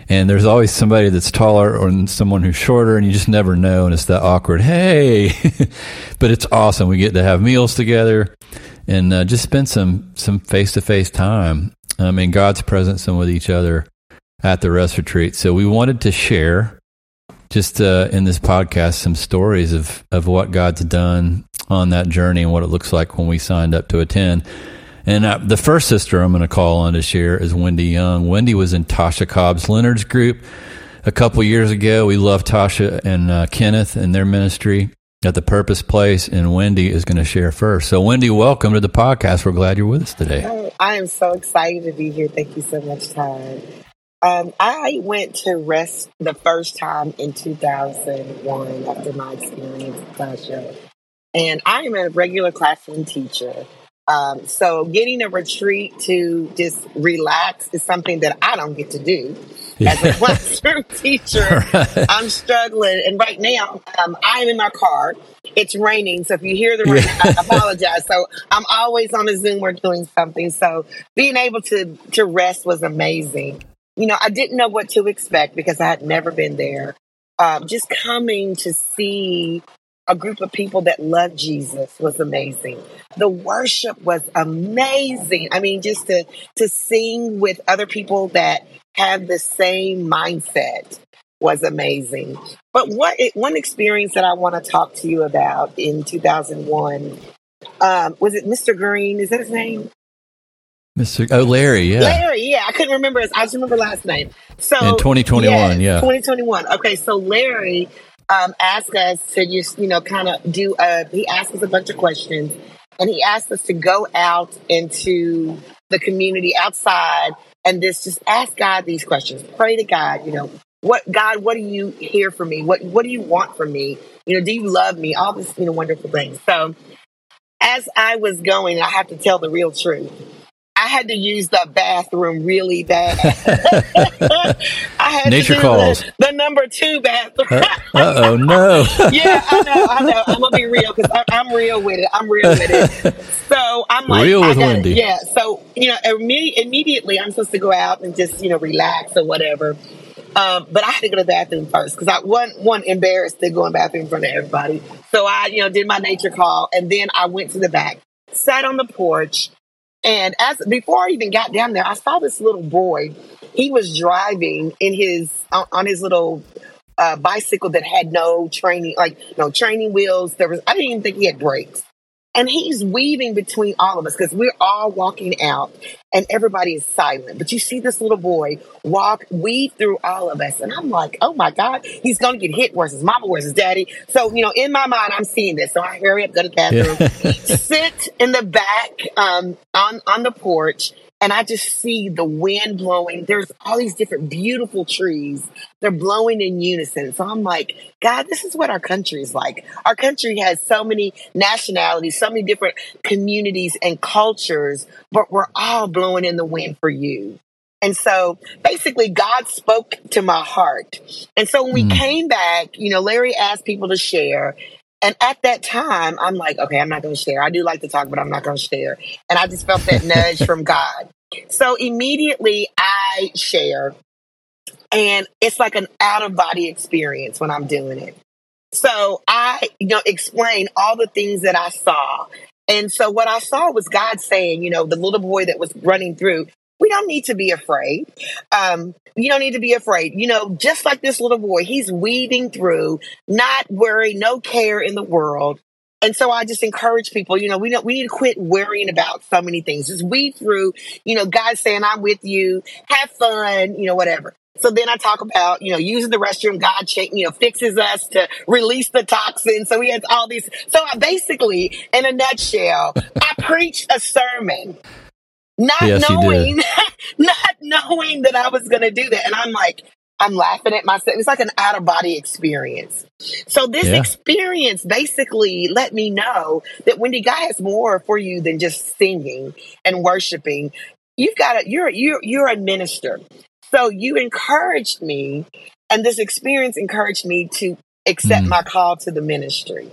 and 0.08 0.28
there's 0.28 0.44
always 0.44 0.70
somebody 0.70 1.08
that's 1.08 1.30
taller 1.30 1.76
or 1.76 2.06
someone 2.06 2.42
who's 2.42 2.56
shorter 2.56 2.96
and 2.96 3.06
you 3.06 3.12
just 3.12 3.28
never 3.28 3.56
know 3.56 3.84
and 3.84 3.94
it's 3.94 4.06
that 4.06 4.22
awkward 4.22 4.60
hey! 4.60 5.32
But 6.18 6.30
it's 6.30 6.46
awesome. 6.50 6.88
We 6.88 6.96
get 6.96 7.14
to 7.14 7.22
have 7.22 7.42
meals 7.42 7.74
together 7.74 8.34
and 8.86 9.12
uh, 9.12 9.24
just 9.24 9.42
spend 9.42 9.68
some 9.68 10.12
some 10.14 10.38
face-to-face 10.38 11.10
time 11.10 11.74
um, 11.98 12.18
in 12.18 12.30
god's 12.30 12.62
presence 12.62 13.06
and 13.08 13.18
with 13.18 13.28
each 13.28 13.50
other 13.50 13.86
at 14.42 14.60
the 14.60 14.70
rest 14.70 14.96
retreat. 14.96 15.34
So 15.34 15.52
we 15.52 15.66
wanted 15.66 16.00
to 16.02 16.12
share 16.12 16.78
just 17.50 17.80
uh, 17.80 18.08
in 18.10 18.24
this 18.24 18.38
podcast 18.38 18.94
some 18.94 19.14
stories 19.14 19.72
of 19.72 20.04
of 20.10 20.26
what 20.26 20.50
god's 20.50 20.84
done 20.84 21.44
on 21.68 21.90
that 21.90 22.08
journey 22.08 22.42
and 22.42 22.52
what 22.52 22.62
it 22.62 22.68
looks 22.68 22.92
like 22.92 23.16
when 23.18 23.26
we 23.26 23.38
signed 23.38 23.74
up 23.74 23.88
to 23.88 24.00
attend 24.00 24.44
and 25.06 25.24
uh, 25.24 25.38
the 25.42 25.56
first 25.56 25.88
sister 25.88 26.20
I'm 26.20 26.32
going 26.32 26.42
to 26.42 26.48
call 26.48 26.78
on 26.78 26.94
to 26.94 27.02
share 27.02 27.36
is 27.36 27.54
Wendy 27.54 27.84
Young. 27.84 28.28
Wendy 28.28 28.54
was 28.54 28.72
in 28.72 28.84
Tasha 28.84 29.28
Cobbs 29.28 29.68
Leonard's 29.68 30.04
group 30.04 30.42
a 31.04 31.12
couple 31.12 31.42
years 31.42 31.70
ago. 31.70 32.06
We 32.06 32.16
love 32.16 32.44
Tasha 32.44 33.00
and 33.04 33.30
uh, 33.30 33.46
Kenneth 33.46 33.96
and 33.96 34.14
their 34.14 34.24
ministry. 34.24 34.90
at 35.24 35.34
the 35.34 35.42
Purpose 35.42 35.80
Place, 35.82 36.28
and 36.28 36.54
Wendy 36.54 36.90
is 36.90 37.04
going 37.04 37.16
to 37.16 37.24
share 37.24 37.50
first. 37.50 37.88
So, 37.88 38.00
Wendy, 38.00 38.28
welcome 38.30 38.74
to 38.74 38.80
the 38.80 38.88
podcast. 38.90 39.46
We're 39.46 39.52
glad 39.52 39.78
you're 39.78 39.86
with 39.86 40.02
us 40.02 40.14
today. 40.14 40.44
Oh, 40.46 40.70
I 40.78 40.96
am 40.96 41.06
so 41.06 41.32
excited 41.32 41.84
to 41.84 41.92
be 41.92 42.10
here. 42.10 42.28
Thank 42.28 42.56
you 42.56 42.62
so 42.62 42.80
much, 42.82 43.10
Todd. 43.10 43.62
Um, 44.20 44.54
I 44.58 45.00
went 45.02 45.34
to 45.36 45.56
rest 45.56 46.08
the 46.18 46.34
first 46.34 46.78
time 46.78 47.12
in 47.18 47.34
2001 47.34 48.84
after 48.86 49.12
my 49.12 49.32
experience 49.32 49.96
with 49.96 50.16
Tasha. 50.16 50.76
And 51.34 51.60
I 51.66 51.82
am 51.82 51.94
a 51.94 52.08
regular 52.08 52.52
classroom 52.52 53.04
teacher. 53.04 53.66
Um, 54.06 54.46
so 54.46 54.84
getting 54.84 55.22
a 55.22 55.28
retreat 55.28 55.98
to 56.00 56.52
just 56.56 56.86
relax 56.94 57.70
is 57.72 57.82
something 57.82 58.20
that 58.20 58.36
I 58.42 58.56
don't 58.56 58.74
get 58.74 58.90
to 58.90 58.98
do 58.98 59.34
as 59.80 60.02
a 60.04 60.12
classroom 60.18 60.84
teacher. 60.96 61.64
Right. 61.72 62.06
I'm 62.08 62.28
struggling, 62.28 63.02
and 63.06 63.18
right 63.18 63.40
now 63.40 63.80
um, 64.02 64.16
I'm 64.22 64.48
in 64.48 64.56
my 64.56 64.70
car. 64.70 65.14
It's 65.56 65.74
raining, 65.74 66.24
so 66.24 66.34
if 66.34 66.42
you 66.42 66.54
hear 66.54 66.76
the 66.76 66.84
rain, 66.84 67.02
yeah. 67.02 67.20
I 67.24 67.30
apologize. 67.40 68.06
So 68.06 68.26
I'm 68.50 68.64
always 68.70 69.12
on 69.14 69.28
a 69.28 69.36
Zoom. 69.36 69.60
We're 69.60 69.72
doing 69.72 70.06
something. 70.14 70.50
So 70.50 70.84
being 71.14 71.36
able 71.36 71.62
to 71.62 71.96
to 72.12 72.24
rest 72.26 72.66
was 72.66 72.82
amazing. 72.82 73.62
You 73.96 74.06
know, 74.06 74.16
I 74.20 74.28
didn't 74.28 74.56
know 74.56 74.68
what 74.68 74.90
to 74.90 75.06
expect 75.06 75.56
because 75.56 75.80
I 75.80 75.86
had 75.86 76.02
never 76.02 76.30
been 76.30 76.56
there. 76.56 76.94
Um, 77.38 77.66
just 77.66 77.88
coming 77.88 78.54
to 78.56 78.72
see 78.72 79.62
a 80.06 80.14
group 80.14 80.40
of 80.40 80.52
people 80.52 80.82
that 80.82 81.00
loved 81.00 81.36
Jesus 81.36 81.98
was 81.98 82.20
amazing. 82.20 82.78
The 83.16 83.28
worship 83.28 84.00
was 84.02 84.22
amazing. 84.34 85.48
I 85.52 85.60
mean, 85.60 85.82
just 85.82 86.06
to 86.08 86.24
to 86.56 86.68
sing 86.68 87.40
with 87.40 87.60
other 87.66 87.86
people 87.86 88.28
that 88.28 88.66
have 88.94 89.26
the 89.26 89.38
same 89.38 90.08
mindset 90.10 90.98
was 91.40 91.62
amazing. 91.62 92.38
But 92.72 92.88
what 92.88 93.18
one 93.34 93.56
experience 93.56 94.14
that 94.14 94.24
I 94.24 94.34
want 94.34 94.62
to 94.62 94.70
talk 94.70 94.94
to 94.96 95.08
you 95.08 95.22
about 95.22 95.78
in 95.78 96.04
2001 96.04 97.18
um, 97.80 98.16
was 98.20 98.34
it 98.34 98.44
Mr. 98.44 98.76
Green? 98.76 99.20
Is 99.20 99.30
that 99.30 99.40
his 99.40 99.50
name? 99.50 99.90
Mr. 100.98 101.26
Oh, 101.32 101.42
Larry, 101.42 101.92
yeah. 101.92 102.00
Larry, 102.00 102.42
yeah. 102.42 102.64
I 102.68 102.72
couldn't 102.72 102.92
remember 102.92 103.20
his. 103.20 103.32
I 103.34 103.44
just 103.44 103.54
remember 103.54 103.76
last 103.76 104.04
name. 104.04 104.30
So 104.58 104.76
in 104.76 104.96
2021, 104.96 105.80
yeah, 105.80 105.94
2021. 105.94 106.72
Okay, 106.74 106.94
so 106.94 107.16
Larry 107.16 107.88
um, 108.28 108.54
asked 108.60 108.94
us 108.94 109.20
to 109.34 109.46
just, 109.46 109.78
you 109.78 109.88
know, 109.88 110.00
kind 110.00 110.28
of 110.28 110.50
do 110.50 110.74
a, 110.78 111.06
he 111.08 111.26
asked 111.26 111.54
us 111.54 111.62
a 111.62 111.68
bunch 111.68 111.90
of 111.90 111.96
questions 111.96 112.52
and 112.98 113.08
he 113.10 113.22
asked 113.22 113.50
us 113.52 113.62
to 113.62 113.72
go 113.72 114.06
out 114.14 114.56
into 114.68 115.58
the 115.90 115.98
community 115.98 116.54
outside 116.56 117.32
and 117.64 117.82
just, 117.82 118.04
just 118.04 118.22
ask 118.26 118.56
God 118.56 118.84
these 118.84 119.04
questions. 119.04 119.42
Pray 119.56 119.76
to 119.76 119.84
God, 119.84 120.26
you 120.26 120.32
know, 120.32 120.50
what, 120.80 121.10
God, 121.10 121.42
what 121.42 121.54
do 121.54 121.60
you 121.60 121.88
hear 121.90 122.30
from 122.30 122.50
me? 122.50 122.62
What, 122.62 122.82
what 122.82 123.04
do 123.04 123.08
you 123.08 123.22
want 123.22 123.56
from 123.56 123.72
me? 123.72 123.98
You 124.26 124.38
know, 124.38 124.44
do 124.44 124.52
you 124.52 124.68
love 124.68 124.98
me? 124.98 125.14
All 125.14 125.32
this, 125.32 125.56
you 125.58 125.64
know, 125.64 125.72
wonderful 125.72 126.10
things. 126.10 126.38
So 126.44 126.74
as 127.60 127.88
I 127.96 128.16
was 128.16 128.40
going, 128.40 128.80
I 128.80 128.90
have 128.90 129.08
to 129.08 129.16
tell 129.16 129.38
the 129.38 129.48
real 129.48 129.72
truth. 129.72 130.12
I 130.84 130.88
had 130.88 131.08
to 131.08 131.14
use 131.14 131.48
the 131.48 131.66
bathroom 131.72 132.44
really 132.44 132.84
bad. 132.84 133.18
I 135.00 135.10
had 135.10 135.30
Nature 135.30 135.54
to 135.54 135.60
calls. 135.62 136.02
The, 136.02 136.12
the, 136.18 136.32
number 136.32 136.66
two 136.66 137.00
bathroom. 137.00 137.62
uh 137.94 138.12
oh, 138.16 138.36
no. 138.36 138.84
yeah, 139.10 139.42
I 139.50 139.62
know, 139.62 139.86
I 139.88 140.02
know. 140.02 140.22
I'm 140.26 140.40
gonna 140.42 140.54
be 140.54 140.66
real 140.66 140.92
because 140.92 141.10
I'm 141.30 141.54
real 141.54 141.80
with 141.80 142.00
it. 142.00 142.08
I'm 142.12 142.30
real 142.30 142.50
with 142.50 142.70
it. 142.70 143.14
So 143.44 143.84
I'm 143.88 144.08
like, 144.08 144.24
real 144.24 144.40
with 144.40 144.56
Wendy. 144.56 144.94
Yeah. 144.94 145.18
So 145.18 145.62
you 145.76 145.88
know, 145.88 145.96
imme- 146.04 146.54
immediately 146.56 147.20
I'm 147.20 147.30
supposed 147.30 147.52
to 147.52 147.58
go 147.58 147.72
out 147.72 148.02
and 148.02 148.16
just 148.16 148.42
you 148.42 148.48
know 148.48 148.58
relax 148.58 149.16
or 149.16 149.24
whatever. 149.24 149.76
Um, 150.34 150.66
but 150.70 150.82
I 150.82 150.90
had 150.90 151.00
to 151.00 151.08
go 151.08 151.16
to 151.16 151.22
the 151.22 151.28
bathroom 151.28 151.66
first 151.66 151.94
because 151.94 152.08
I 152.08 152.26
wasn't 152.26 152.60
one 152.62 152.82
embarrassed 152.82 153.40
to 153.40 153.50
go 153.50 153.66
in 153.66 153.72
the 153.72 153.78
bathroom 153.78 154.04
in 154.04 154.08
front 154.08 154.24
of 154.24 154.30
everybody. 154.30 154.82
So 155.12 155.26
I, 155.26 155.46
you 155.52 155.60
know, 155.60 155.68
did 155.68 155.86
my 155.86 155.98
nature 155.98 156.30
call 156.30 156.68
and 156.72 156.90
then 156.90 157.08
I 157.14 157.26
went 157.26 157.52
to 157.52 157.58
the 157.58 157.68
back, 157.68 157.98
sat 158.32 158.64
on 158.64 158.76
the 158.76 158.86
porch, 158.86 159.50
and 160.04 160.34
as 160.38 160.58
before 160.68 161.04
I 161.04 161.08
even 161.10 161.30
got 161.30 161.52
down 161.52 161.72
there, 161.72 161.86
I 161.86 161.94
saw 161.94 162.18
this 162.18 162.40
little 162.40 162.62
boy. 162.62 163.14
He 163.54 163.70
was 163.70 163.98
driving 163.98 164.72
in 164.80 164.94
his 164.94 165.30
on 165.50 165.86
his 165.86 166.02
little 166.02 166.42
uh, 166.98 167.16
bicycle 167.16 167.70
that 167.70 167.84
had 167.84 168.12
no 168.12 168.48
training, 168.52 168.94
like 168.96 169.18
no 169.38 169.50
training 169.50 169.92
wheels. 169.92 170.34
There 170.34 170.48
was 170.48 170.60
I 170.66 170.74
didn't 170.74 170.90
even 170.90 171.02
think 171.02 171.16
he 171.16 171.26
had 171.26 171.38
brakes. 171.38 171.82
And 172.34 172.48
he's 172.48 172.84
weaving 172.84 173.34
between 173.34 173.74
all 173.78 173.98
of 173.98 174.06
us 174.06 174.16
because 174.16 174.32
we're 174.32 174.54
all 174.60 174.90
walking 174.90 175.40
out 175.40 175.72
and 176.12 176.26
everybody 176.30 176.74
is 176.74 176.84
silent. 176.84 177.38
But 177.38 177.52
you 177.52 177.58
see 177.58 177.80
this 177.80 178.00
little 178.00 178.16
boy 178.16 178.58
walk, 178.82 179.24
weave 179.30 179.72
through 179.74 179.98
all 180.02 180.30
of 180.30 180.40
us. 180.40 180.60
And 180.60 180.72
I'm 180.72 180.90
like, 180.90 181.16
oh 181.20 181.34
my 181.34 181.50
God, 181.50 181.84
he's 181.84 182.18
going 182.18 182.40
to 182.40 182.48
get 182.48 182.54
hit. 182.54 182.74
Where's 182.74 182.92
his 182.92 183.04
mama? 183.04 183.26
Where's 183.26 183.44
his 183.44 183.52
daddy? 183.52 183.86
So, 184.08 184.32
you 184.34 184.42
know, 184.42 184.52
in 184.54 184.72
my 184.72 184.86
mind, 184.86 185.12
I'm 185.16 185.24
seeing 185.24 185.56
this. 185.56 185.72
So 185.72 185.80
I 185.80 185.98
hurry 185.98 186.24
up, 186.24 186.32
go 186.32 186.42
to 186.42 186.48
the 186.48 186.54
bathroom, 186.54 186.96
yeah. 187.00 187.32
sit 187.56 188.08
in 188.18 188.32
the 188.32 188.42
back 188.42 188.90
um, 189.16 189.56
on, 189.72 190.00
on 190.06 190.22
the 190.24 190.32
porch 190.32 190.92
and 191.20 191.32
I 191.32 191.42
just 191.42 191.78
see 191.78 192.08
the 192.08 192.24
wind 192.24 192.78
blowing. 192.78 193.24
There's 193.24 193.50
all 193.60 193.78
these 193.78 193.94
different 193.94 194.28
beautiful 194.28 194.84
trees. 194.84 195.46
They're 195.80 195.90
blowing 195.90 196.40
in 196.40 196.60
unison. 196.60 197.14
So 197.14 197.24
I'm 197.24 197.42
like, 197.42 197.74
God, 198.02 198.26
this 198.28 198.44
is 198.44 198.54
what 198.54 198.70
our 198.70 198.80
country 198.80 199.22
is 199.22 199.34
like. 199.34 199.64
Our 199.86 199.96
country 199.96 200.38
has 200.38 200.64
so 200.66 200.84
many 200.84 201.14
nationalities, 201.34 202.18
so 202.18 202.28
many 202.28 202.42
different 202.42 202.74
communities 203.02 203.76
and 203.80 204.00
cultures, 204.00 204.86
but 205.10 205.32
we're 205.32 205.46
all 205.54 205.88
blowing 205.88 206.24
in 206.24 206.36
the 206.36 206.44
wind 206.44 206.78
for 206.78 206.90
you. 206.90 207.38
And 207.80 207.96
so 207.96 208.38
basically, 208.62 209.10
God 209.10 209.46
spoke 209.48 209.94
to 210.12 210.22
my 210.22 210.42
heart. 210.42 211.00
And 211.36 211.46
so 211.46 211.64
when 211.64 211.74
we 211.74 211.84
mm. 211.84 211.92
came 211.92 212.28
back, 212.28 212.78
you 212.78 212.90
know, 212.90 213.00
Larry 213.00 213.34
asked 213.36 213.64
people 213.64 213.88
to 213.88 213.96
share. 213.96 214.56
And 215.04 215.14
at 215.20 215.42
that 215.42 215.62
time, 215.62 216.18
I'm 216.18 216.34
like, 216.34 216.58
okay, 216.58 216.80
I'm 216.80 216.88
not 216.88 217.02
going 217.02 217.14
to 217.14 217.20
share. 217.20 217.42
I 217.42 217.50
do 217.50 217.62
like 217.62 217.82
to 217.82 217.88
talk, 217.88 218.08
but 218.08 218.18
I'm 218.18 218.30
not 218.30 218.42
going 218.42 218.56
to 218.56 218.62
share. 218.62 218.96
And 219.28 219.38
I 219.38 219.46
just 219.46 219.66
felt 219.66 219.84
that 219.84 220.02
nudge 220.02 220.42
from 220.46 220.64
God. 220.64 221.10
So 221.50 221.74
immediately 221.74 222.68
I 222.78 223.30
share, 223.34 223.94
and 224.90 225.26
it's 225.42 225.60
like 225.60 225.74
an 225.74 225.88
out 226.00 226.22
of 226.22 226.34
body 226.34 226.68
experience 226.68 227.38
when 227.38 227.50
I'm 227.50 227.66
doing 227.66 227.98
it. 227.98 228.16
So 228.72 229.20
I, 229.28 229.68
you 229.78 229.88
know, 229.88 230.00
explain 230.06 230.68
all 230.74 230.96
the 230.96 231.06
things 231.06 231.42
that 231.42 231.54
I 231.54 231.68
saw. 231.68 232.26
And 232.66 232.90
so 232.90 233.10
what 233.10 233.28
I 233.28 233.40
saw 233.40 233.72
was 233.72 233.88
God 233.88 234.22
saying, 234.22 234.62
you 234.62 234.70
know, 234.70 234.84
the 234.86 234.96
little 234.96 235.20
boy 235.20 235.44
that 235.44 235.58
was 235.58 235.70
running 235.76 236.16
through, 236.16 236.46
we 236.84 236.90
don't 236.90 237.06
need 237.06 237.24
to 237.24 237.34
be 237.34 237.50
afraid. 237.50 238.12
Um, 238.52 238.94
you 239.16 239.30
don't 239.30 239.40
need 239.40 239.52
to 239.52 239.58
be 239.58 239.72
afraid. 239.72 240.12
You 240.14 240.26
know, 240.26 240.54
just 240.54 240.84
like 240.84 241.00
this 241.00 241.18
little 241.18 241.38
boy, 241.38 241.64
he's 241.64 241.90
weaving 241.90 242.50
through, 242.50 243.00
not 243.26 243.70
worry, 243.70 244.12
no 244.12 244.38
care 244.38 244.80
in 244.80 244.94
the 244.94 245.02
world. 245.02 245.60
And 246.02 246.14
so 246.14 246.30
I 246.30 246.44
just 246.44 246.62
encourage 246.62 247.12
people, 247.12 247.38
you 247.38 247.48
know, 247.48 247.56
we 247.56 247.74
we 247.82 247.94
need 247.94 248.02
to 248.02 248.08
quit 248.10 248.36
worrying 248.36 248.90
about 248.90 249.24
so 249.30 249.40
many 249.40 249.62
things. 249.62 249.86
Just 249.86 250.02
weave 250.02 250.34
through, 250.34 250.74
you 251.06 251.14
know, 251.14 251.24
God 251.24 251.56
saying, 251.56 251.84
I'm 251.84 252.02
with 252.02 252.22
you, 252.22 252.62
have 252.90 253.10
fun, 253.12 253.76
you 253.76 253.86
know, 253.86 253.94
whatever. 253.94 254.34
So 254.60 254.70
then 254.70 254.90
I 254.90 254.96
talk 254.96 255.22
about, 255.22 255.62
you 255.62 255.72
know, 255.72 255.78
using 255.78 256.10
the 256.10 256.18
restroom. 256.18 256.60
God, 256.60 256.84
you 257.14 257.24
know, 257.24 257.30
fixes 257.30 257.78
us 257.78 258.06
to 258.08 258.28
release 258.46 258.90
the 258.90 259.04
toxins. 259.04 259.70
So 259.70 259.80
he 259.80 259.90
has 259.90 260.02
all 260.10 260.28
these. 260.28 260.50
So 260.68 260.80
I 260.84 260.98
basically, 260.98 261.74
in 261.94 262.04
a 262.04 262.12
nutshell, 262.12 262.92
I 262.96 263.42
preached 263.42 263.90
a 263.90 263.98
sermon 263.98 264.76
not 265.58 265.82
yes, 265.82 266.08
knowing, 266.08 266.56
not 267.18 267.56
knowing 267.60 268.22
that 268.22 268.34
I 268.34 268.48
was 268.48 268.68
going 268.68 268.82
to 268.82 268.90
do 268.90 269.08
that. 269.10 269.26
And 269.26 269.34
I'm 269.34 269.52
like, 269.52 269.82
I'm 270.18 270.34
laughing 270.34 270.74
at 270.74 270.84
myself. 270.84 271.16
It's 271.18 271.26
like 271.26 271.40
an 271.40 271.50
out 271.58 271.76
of 271.76 271.84
body 271.84 272.16
experience. 272.16 273.04
So 273.48 273.66
this 273.66 273.86
yeah. 273.86 273.98
experience 273.98 274.84
basically 274.84 275.68
let 275.72 275.92
me 275.92 276.10
know 276.10 276.62
that 276.86 276.98
Wendy 276.98 277.20
God 277.20 277.46
has 277.46 277.60
more 277.60 278.00
for 278.00 278.16
you 278.16 278.40
than 278.40 278.58
just 278.58 278.96
singing 278.96 279.54
and 279.84 280.02
worshiping. 280.02 280.72
You've 281.16 281.36
got 281.36 281.62
a, 281.62 281.68
you're, 281.68 281.88
you're, 281.88 282.20
you're 282.22 282.48
a 282.48 282.56
minister. 282.56 283.20
So 283.70 283.90
you 283.90 284.16
encouraged 284.16 285.02
me 285.02 285.46
and 285.90 286.04
this 286.04 286.18
experience 286.18 286.76
encouraged 286.76 287.24
me 287.24 287.48
to 287.54 287.76
accept 288.06 288.46
mm. 288.46 288.48
my 288.48 288.62
call 288.62 288.96
to 288.98 289.10
the 289.10 289.22
ministry. 289.22 289.90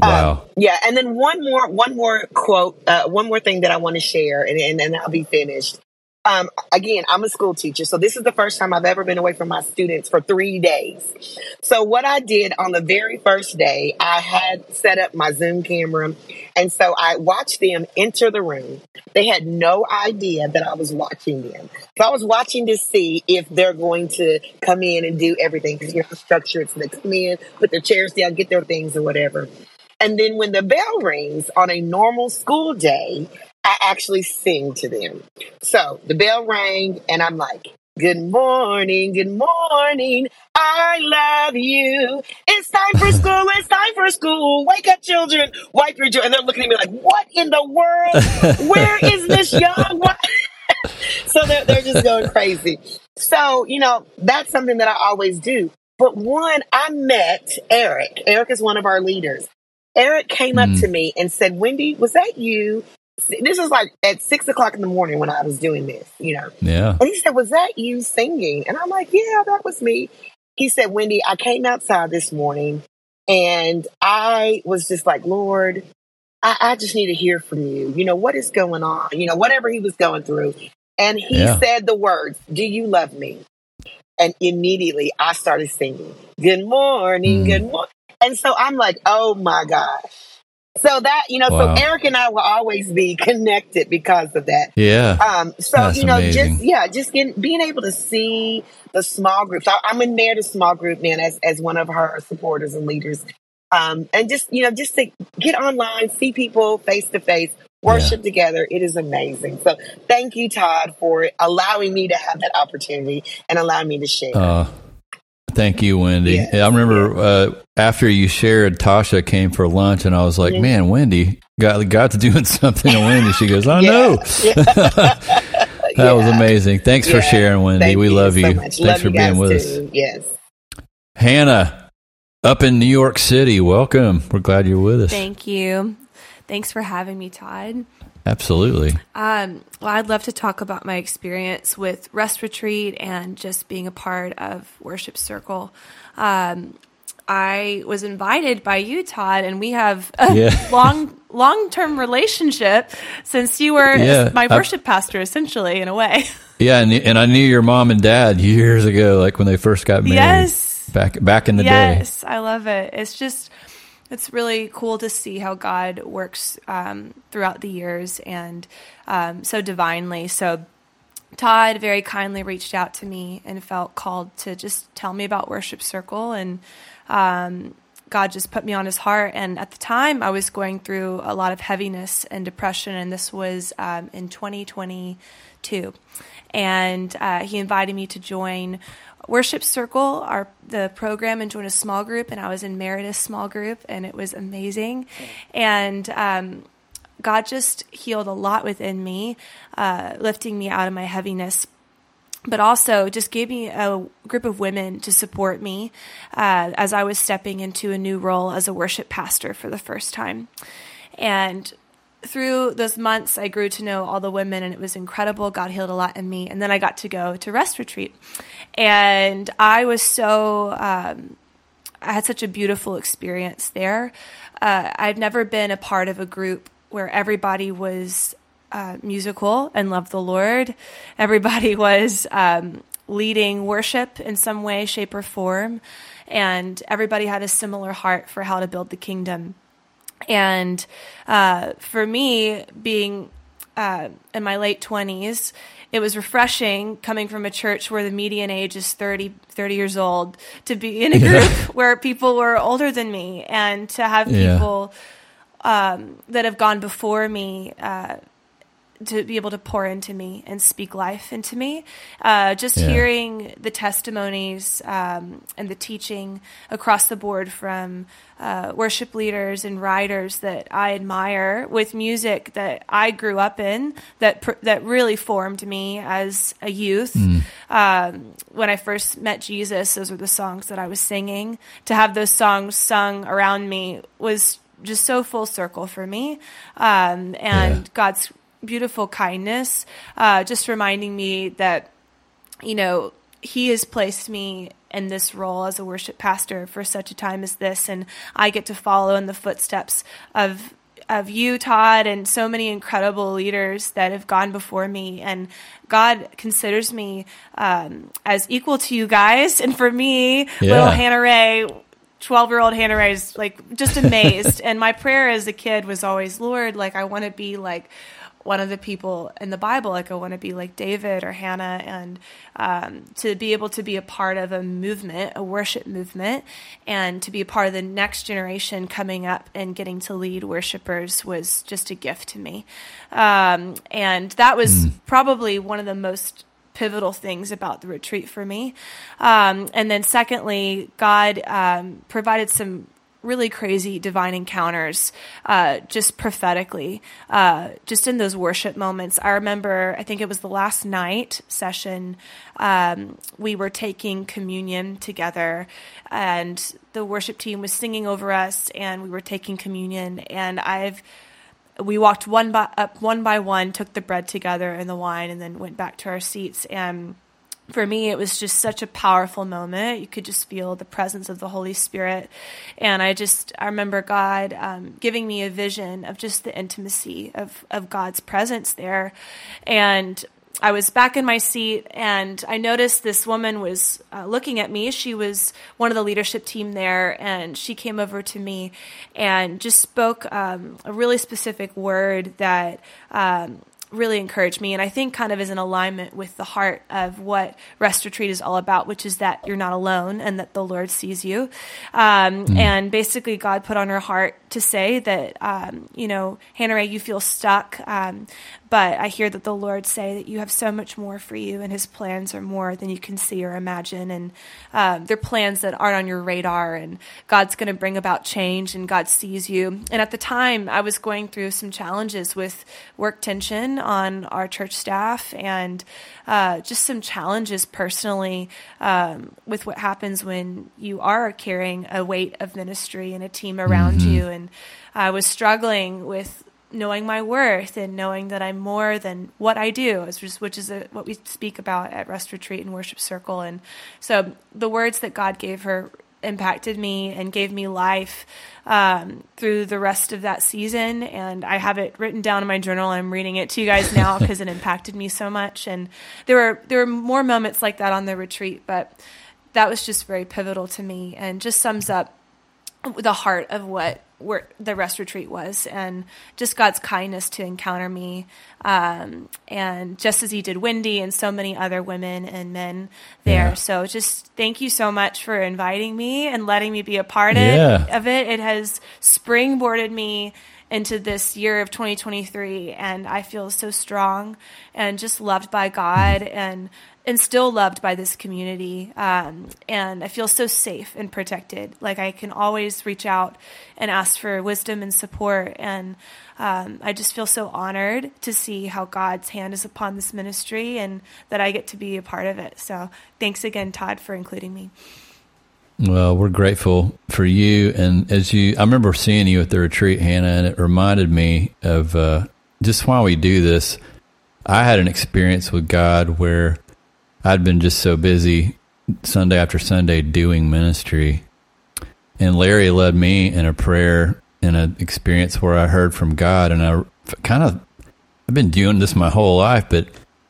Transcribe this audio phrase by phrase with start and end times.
[0.00, 0.30] Wow.
[0.30, 3.78] Um, yeah, and then one more, one more quote, uh, one more thing that I
[3.78, 5.78] want to share, and, and then I'll be finished.
[6.24, 9.16] Um, again, I'm a school teacher, so this is the first time I've ever been
[9.16, 11.02] away from my students for three days.
[11.62, 15.62] So what I did on the very first day, I had set up my Zoom
[15.62, 16.14] camera,
[16.54, 18.82] and so I watched them enter the room.
[19.14, 21.70] They had no idea that I was watching them.
[21.96, 25.78] So I was watching to see if they're going to come in and do everything
[25.78, 28.64] because you know structure it so they come in, put their chairs down, get their
[28.64, 29.48] things or whatever.
[30.00, 33.28] And then when the bell rings on a normal school day,
[33.64, 35.22] I actually sing to them.
[35.62, 37.66] So the bell rang, and I'm like,
[37.98, 40.28] Good morning, good morning.
[40.54, 42.22] I love you.
[42.46, 43.44] It's time for school.
[43.56, 44.64] It's time for school.
[44.66, 45.50] Wake up, children.
[45.72, 46.20] Wipe your jaw.
[46.22, 48.68] And they're looking at me like, what in the world?
[48.70, 50.00] Where is this young
[51.26, 52.78] so they're, they're just going crazy.
[53.16, 55.72] So, you know, that's something that I always do.
[55.98, 58.22] But one, I met Eric.
[58.28, 59.48] Eric is one of our leaders.
[59.98, 60.74] Eric came mm.
[60.74, 62.84] up to me and said, Wendy, was that you?
[63.28, 66.36] This was like at six o'clock in the morning when I was doing this, you
[66.36, 66.50] know.
[66.60, 66.96] Yeah.
[67.00, 68.68] And he said, Was that you singing?
[68.68, 70.08] And I'm like, Yeah, that was me.
[70.54, 72.82] He said, Wendy, I came outside this morning
[73.26, 75.84] and I was just like, Lord,
[76.42, 77.92] I, I, just need to hear from you.
[77.94, 79.08] You know, what is going on?
[79.12, 80.54] You know, whatever he was going through.
[80.96, 81.58] And he yeah.
[81.58, 83.44] said the words, Do you love me?
[84.20, 87.46] And immediately I started singing, Good morning, mm.
[87.46, 87.90] good morning.
[88.28, 90.12] And so I'm like, Oh my gosh.
[90.76, 91.74] So that, you know, wow.
[91.74, 94.72] so Eric and I will always be connected because of that.
[94.76, 95.12] Yeah.
[95.12, 96.50] Um, so, That's you know, amazing.
[96.50, 99.66] just, yeah, just getting, being able to see the small groups.
[99.66, 102.86] I, am in there, the small group, man, as, as one of her supporters and
[102.86, 103.24] leaders.
[103.72, 107.50] Um, and just, you know, just to get online, see people face to face,
[107.82, 108.30] worship yeah.
[108.30, 108.68] together.
[108.70, 109.60] It is amazing.
[109.62, 114.06] So thank you, Todd, for allowing me to have that opportunity and allowing me to
[114.06, 114.36] share.
[114.36, 114.68] Uh,
[115.52, 116.34] thank you, Wendy.
[116.34, 116.54] Yes.
[116.54, 120.88] I remember uh, after you shared, Tasha came for lunch, and I was like, "Man,
[120.88, 126.12] Wendy got got to doing something to Wendy." She goes, "I know." that yeah.
[126.12, 126.80] was amazing.
[126.80, 127.86] Thanks for sharing, Wendy.
[127.86, 128.52] Thank we love you.
[128.54, 129.86] So Thanks love for being with too.
[129.86, 129.90] us.
[129.92, 130.24] Yes.
[131.16, 131.90] Hannah,
[132.44, 134.22] up in New York City, welcome.
[134.30, 135.10] We're glad you're with us.
[135.10, 135.96] Thank you.
[136.46, 137.84] Thanks for having me, Todd.
[138.28, 138.92] Absolutely.
[139.14, 143.86] Um, well, I'd love to talk about my experience with Rest Retreat and just being
[143.86, 145.72] a part of Worship Circle.
[146.16, 146.74] Um,
[147.26, 150.68] I was invited by you, Todd, and we have a yeah.
[150.72, 152.90] long, long term relationship
[153.24, 156.24] since you were yeah, my worship I, pastor, essentially, in a way.
[156.60, 159.86] Yeah, and, and I knew your mom and dad years ago, like when they first
[159.86, 160.16] got married.
[160.16, 161.98] Yes, back back in the yes, day.
[161.98, 162.94] Yes, I love it.
[162.94, 163.52] It's just
[164.10, 168.66] it's really cool to see how God works um, throughout the years and
[169.06, 170.28] um, so divinely.
[170.28, 170.64] So,
[171.36, 175.48] Todd very kindly reached out to me and felt called to just tell me about
[175.48, 176.32] Worship Circle.
[176.32, 176.58] And
[177.08, 177.74] um,
[178.08, 179.32] God just put me on his heart.
[179.34, 182.94] And at the time, I was going through a lot of heaviness and depression.
[182.94, 185.92] And this was um, in 2022.
[186.50, 188.78] And uh, he invited me to join
[189.28, 192.30] Worship Circle, our the program, and joined a small group.
[192.30, 195.06] And I was in Meredith's small group, and it was amazing.
[195.54, 196.64] And um,
[197.22, 199.36] God just healed a lot within me,
[199.76, 201.66] uh, lifting me out of my heaviness.
[202.46, 205.92] But also, just gave me a group of women to support me
[206.34, 209.78] uh, as I was stepping into a new role as a worship pastor for the
[209.78, 210.48] first time.
[211.18, 211.72] And
[212.28, 215.50] through those months, I grew to know all the women, and it was incredible.
[215.50, 216.48] God healed a lot in me.
[216.48, 218.14] And then I got to go to Rest Retreat.
[218.74, 221.36] And I was so, um,
[222.02, 224.12] I had such a beautiful experience there.
[224.60, 228.34] Uh, I've never been a part of a group where everybody was
[228.72, 230.74] uh, musical and loved the Lord.
[231.18, 235.80] Everybody was um, leading worship in some way, shape, or form.
[236.26, 239.54] And everybody had a similar heart for how to build the kingdom.
[240.28, 240.84] And
[241.26, 243.30] uh, for me, being
[243.76, 245.52] uh, in my late 20s,
[245.92, 249.96] it was refreshing coming from a church where the median age is 30, 30 years
[249.96, 251.66] old to be in a group yeah.
[251.72, 254.54] where people were older than me and to have yeah.
[254.54, 254.92] people
[255.62, 258.16] um, that have gone before me uh,
[259.06, 261.84] to be able to pour into me and speak life into me.
[262.20, 262.88] Uh, just yeah.
[262.88, 266.40] hearing the testimonies um, and the teaching
[266.70, 268.06] across the board from
[268.40, 273.94] uh, worship leaders and writers that I admire with music that I grew up in
[274.20, 277.14] that pr- that really formed me as a youth.
[277.14, 277.42] Mm.
[277.70, 281.58] Um, when I first met Jesus, those were the songs that I was singing.
[281.86, 286.38] To have those songs sung around me was just so full circle for me.
[286.76, 287.92] Um, and yeah.
[287.94, 288.32] God's
[288.64, 289.86] beautiful kindness,
[290.16, 291.90] uh, just reminding me that,
[292.62, 297.10] you know, He has placed me in this role as a worship pastor for such
[297.10, 300.74] a time as this, and I get to follow in the footsteps of
[301.08, 305.20] of you, Todd, and so many incredible leaders that have gone before me.
[305.20, 305.48] And
[305.88, 307.24] God considers me
[307.56, 309.60] um, as equal to you guys.
[309.60, 310.72] And for me, yeah.
[310.72, 311.66] little Hannah Ray,
[312.20, 314.60] 12 year old Hannah Ray is like just amazed.
[314.64, 317.88] and my prayer as a kid was always, Lord, like, I want to be like
[318.48, 321.32] one of the people in the Bible, like I want to be like David or
[321.32, 322.18] Hannah, and
[322.56, 326.44] um, to be able to be a part of a movement, a worship movement,
[326.86, 330.44] and to be a part of the next generation coming up and getting to lead
[330.44, 332.64] worshipers was just a gift to me.
[333.12, 334.92] Um, and that was mm.
[335.04, 338.72] probably one of the most pivotal things about the retreat for me.
[339.20, 342.86] Um, and then, secondly, God um, provided some
[343.22, 345.12] really crazy divine encounters,
[345.46, 349.18] uh, just prophetically, uh, just in those worship moments.
[349.22, 352.16] I remember, I think it was the last night session,
[352.56, 355.66] um, we were taking communion together,
[356.10, 360.20] and the worship team was singing over us, and we were taking communion.
[360.20, 361.02] And I've
[361.80, 365.30] we walked one by up one by one, took the bread together and the wine,
[365.30, 367.14] and then went back to our seats and
[367.70, 370.00] for me, it was just such a powerful moment.
[370.00, 372.30] You could just feel the presence of the Holy Spirit.
[372.78, 377.30] And I just, I remember God um, giving me a vision of just the intimacy
[377.34, 379.12] of, of God's presence there.
[379.64, 380.24] And
[380.60, 384.70] I was back in my seat and I noticed this woman was uh, looking at
[384.70, 384.90] me.
[384.90, 388.72] She was one of the leadership team there and she came over to me
[389.14, 392.80] and just spoke um, a really specific word that
[393.12, 396.82] um, really encouraged me and I think kind of is in alignment with the heart
[396.90, 400.54] of what Rest Retreat is all about, which is that you're not alone and that
[400.54, 401.50] the Lord sees you.
[401.94, 402.56] Um, mm.
[402.56, 406.86] And basically, God put on her heart to say that, um, you know, Hannah Ray,
[406.86, 408.26] you feel stuck, um,
[408.70, 411.60] but I hear that the Lord say that you have so much more for you,
[411.60, 414.10] and His plans are more than you can see or imagine.
[414.10, 414.32] And
[414.72, 418.74] um, they're plans that aren't on your radar, and God's going to bring about change,
[418.74, 419.80] and God sees you.
[419.90, 422.64] And at the time, I was going through some challenges with
[422.96, 425.84] work tension on our church staff and
[426.26, 428.48] uh, just some challenges personally
[428.80, 433.60] um, with what happens when you are carrying a weight of ministry and a team
[433.60, 434.10] around mm-hmm.
[434.10, 434.26] you.
[434.28, 434.50] And
[434.94, 439.70] I was struggling with knowing my worth and knowing that I'm more than what I
[439.70, 443.40] do, which is what we speak about at Rest Retreat and Worship Circle.
[443.40, 443.60] And
[444.00, 445.90] so the words that God gave her
[446.22, 448.26] impacted me and gave me life
[448.66, 451.02] um, through the rest of that season.
[451.02, 452.90] And I have it written down in my journal.
[452.90, 455.66] I'm reading it to you guys now because it impacted me so much.
[455.66, 455.88] And
[456.26, 458.92] there were there were more moments like that on the retreat, but
[459.52, 462.14] that was just very pivotal to me and just sums up
[462.96, 466.04] the heart of what where the rest retreat was and
[466.36, 468.26] just God's kindness to encounter me.
[468.64, 472.88] Um, and just as he did Wendy and so many other women and men
[473.24, 473.48] there.
[473.48, 473.54] Yeah.
[473.54, 477.36] So just thank you so much for inviting me and letting me be a part
[477.36, 477.96] yeah.
[477.96, 478.26] of it.
[478.26, 480.32] It has springboarded me
[480.70, 484.36] into this year of 2023 and I feel so strong
[484.74, 486.68] and just loved by God and
[487.08, 488.92] and still loved by this community.
[488.94, 491.74] Um, and I feel so safe and protected.
[491.80, 493.38] Like I can always reach out
[493.78, 495.56] and ask for wisdom and support.
[495.58, 495.96] And
[496.38, 500.78] um, I just feel so honored to see how God's hand is upon this ministry
[500.78, 502.58] and that I get to be a part of it.
[502.58, 504.68] So thanks again, Todd, for including me.
[505.78, 507.72] Well, we're grateful for you.
[507.74, 511.54] And as you, I remember seeing you at the retreat, Hannah, and it reminded me
[511.62, 512.26] of uh,
[512.60, 513.78] just while we do this,
[514.44, 516.58] I had an experience with God where
[517.24, 518.56] I'd been just so busy
[519.02, 521.24] Sunday after Sunday doing ministry.
[522.20, 526.52] And Larry led me in a prayer in an experience where I heard from God.
[526.52, 526.82] And I
[527.22, 527.60] kind of,
[528.28, 529.88] I've been doing this my whole life, but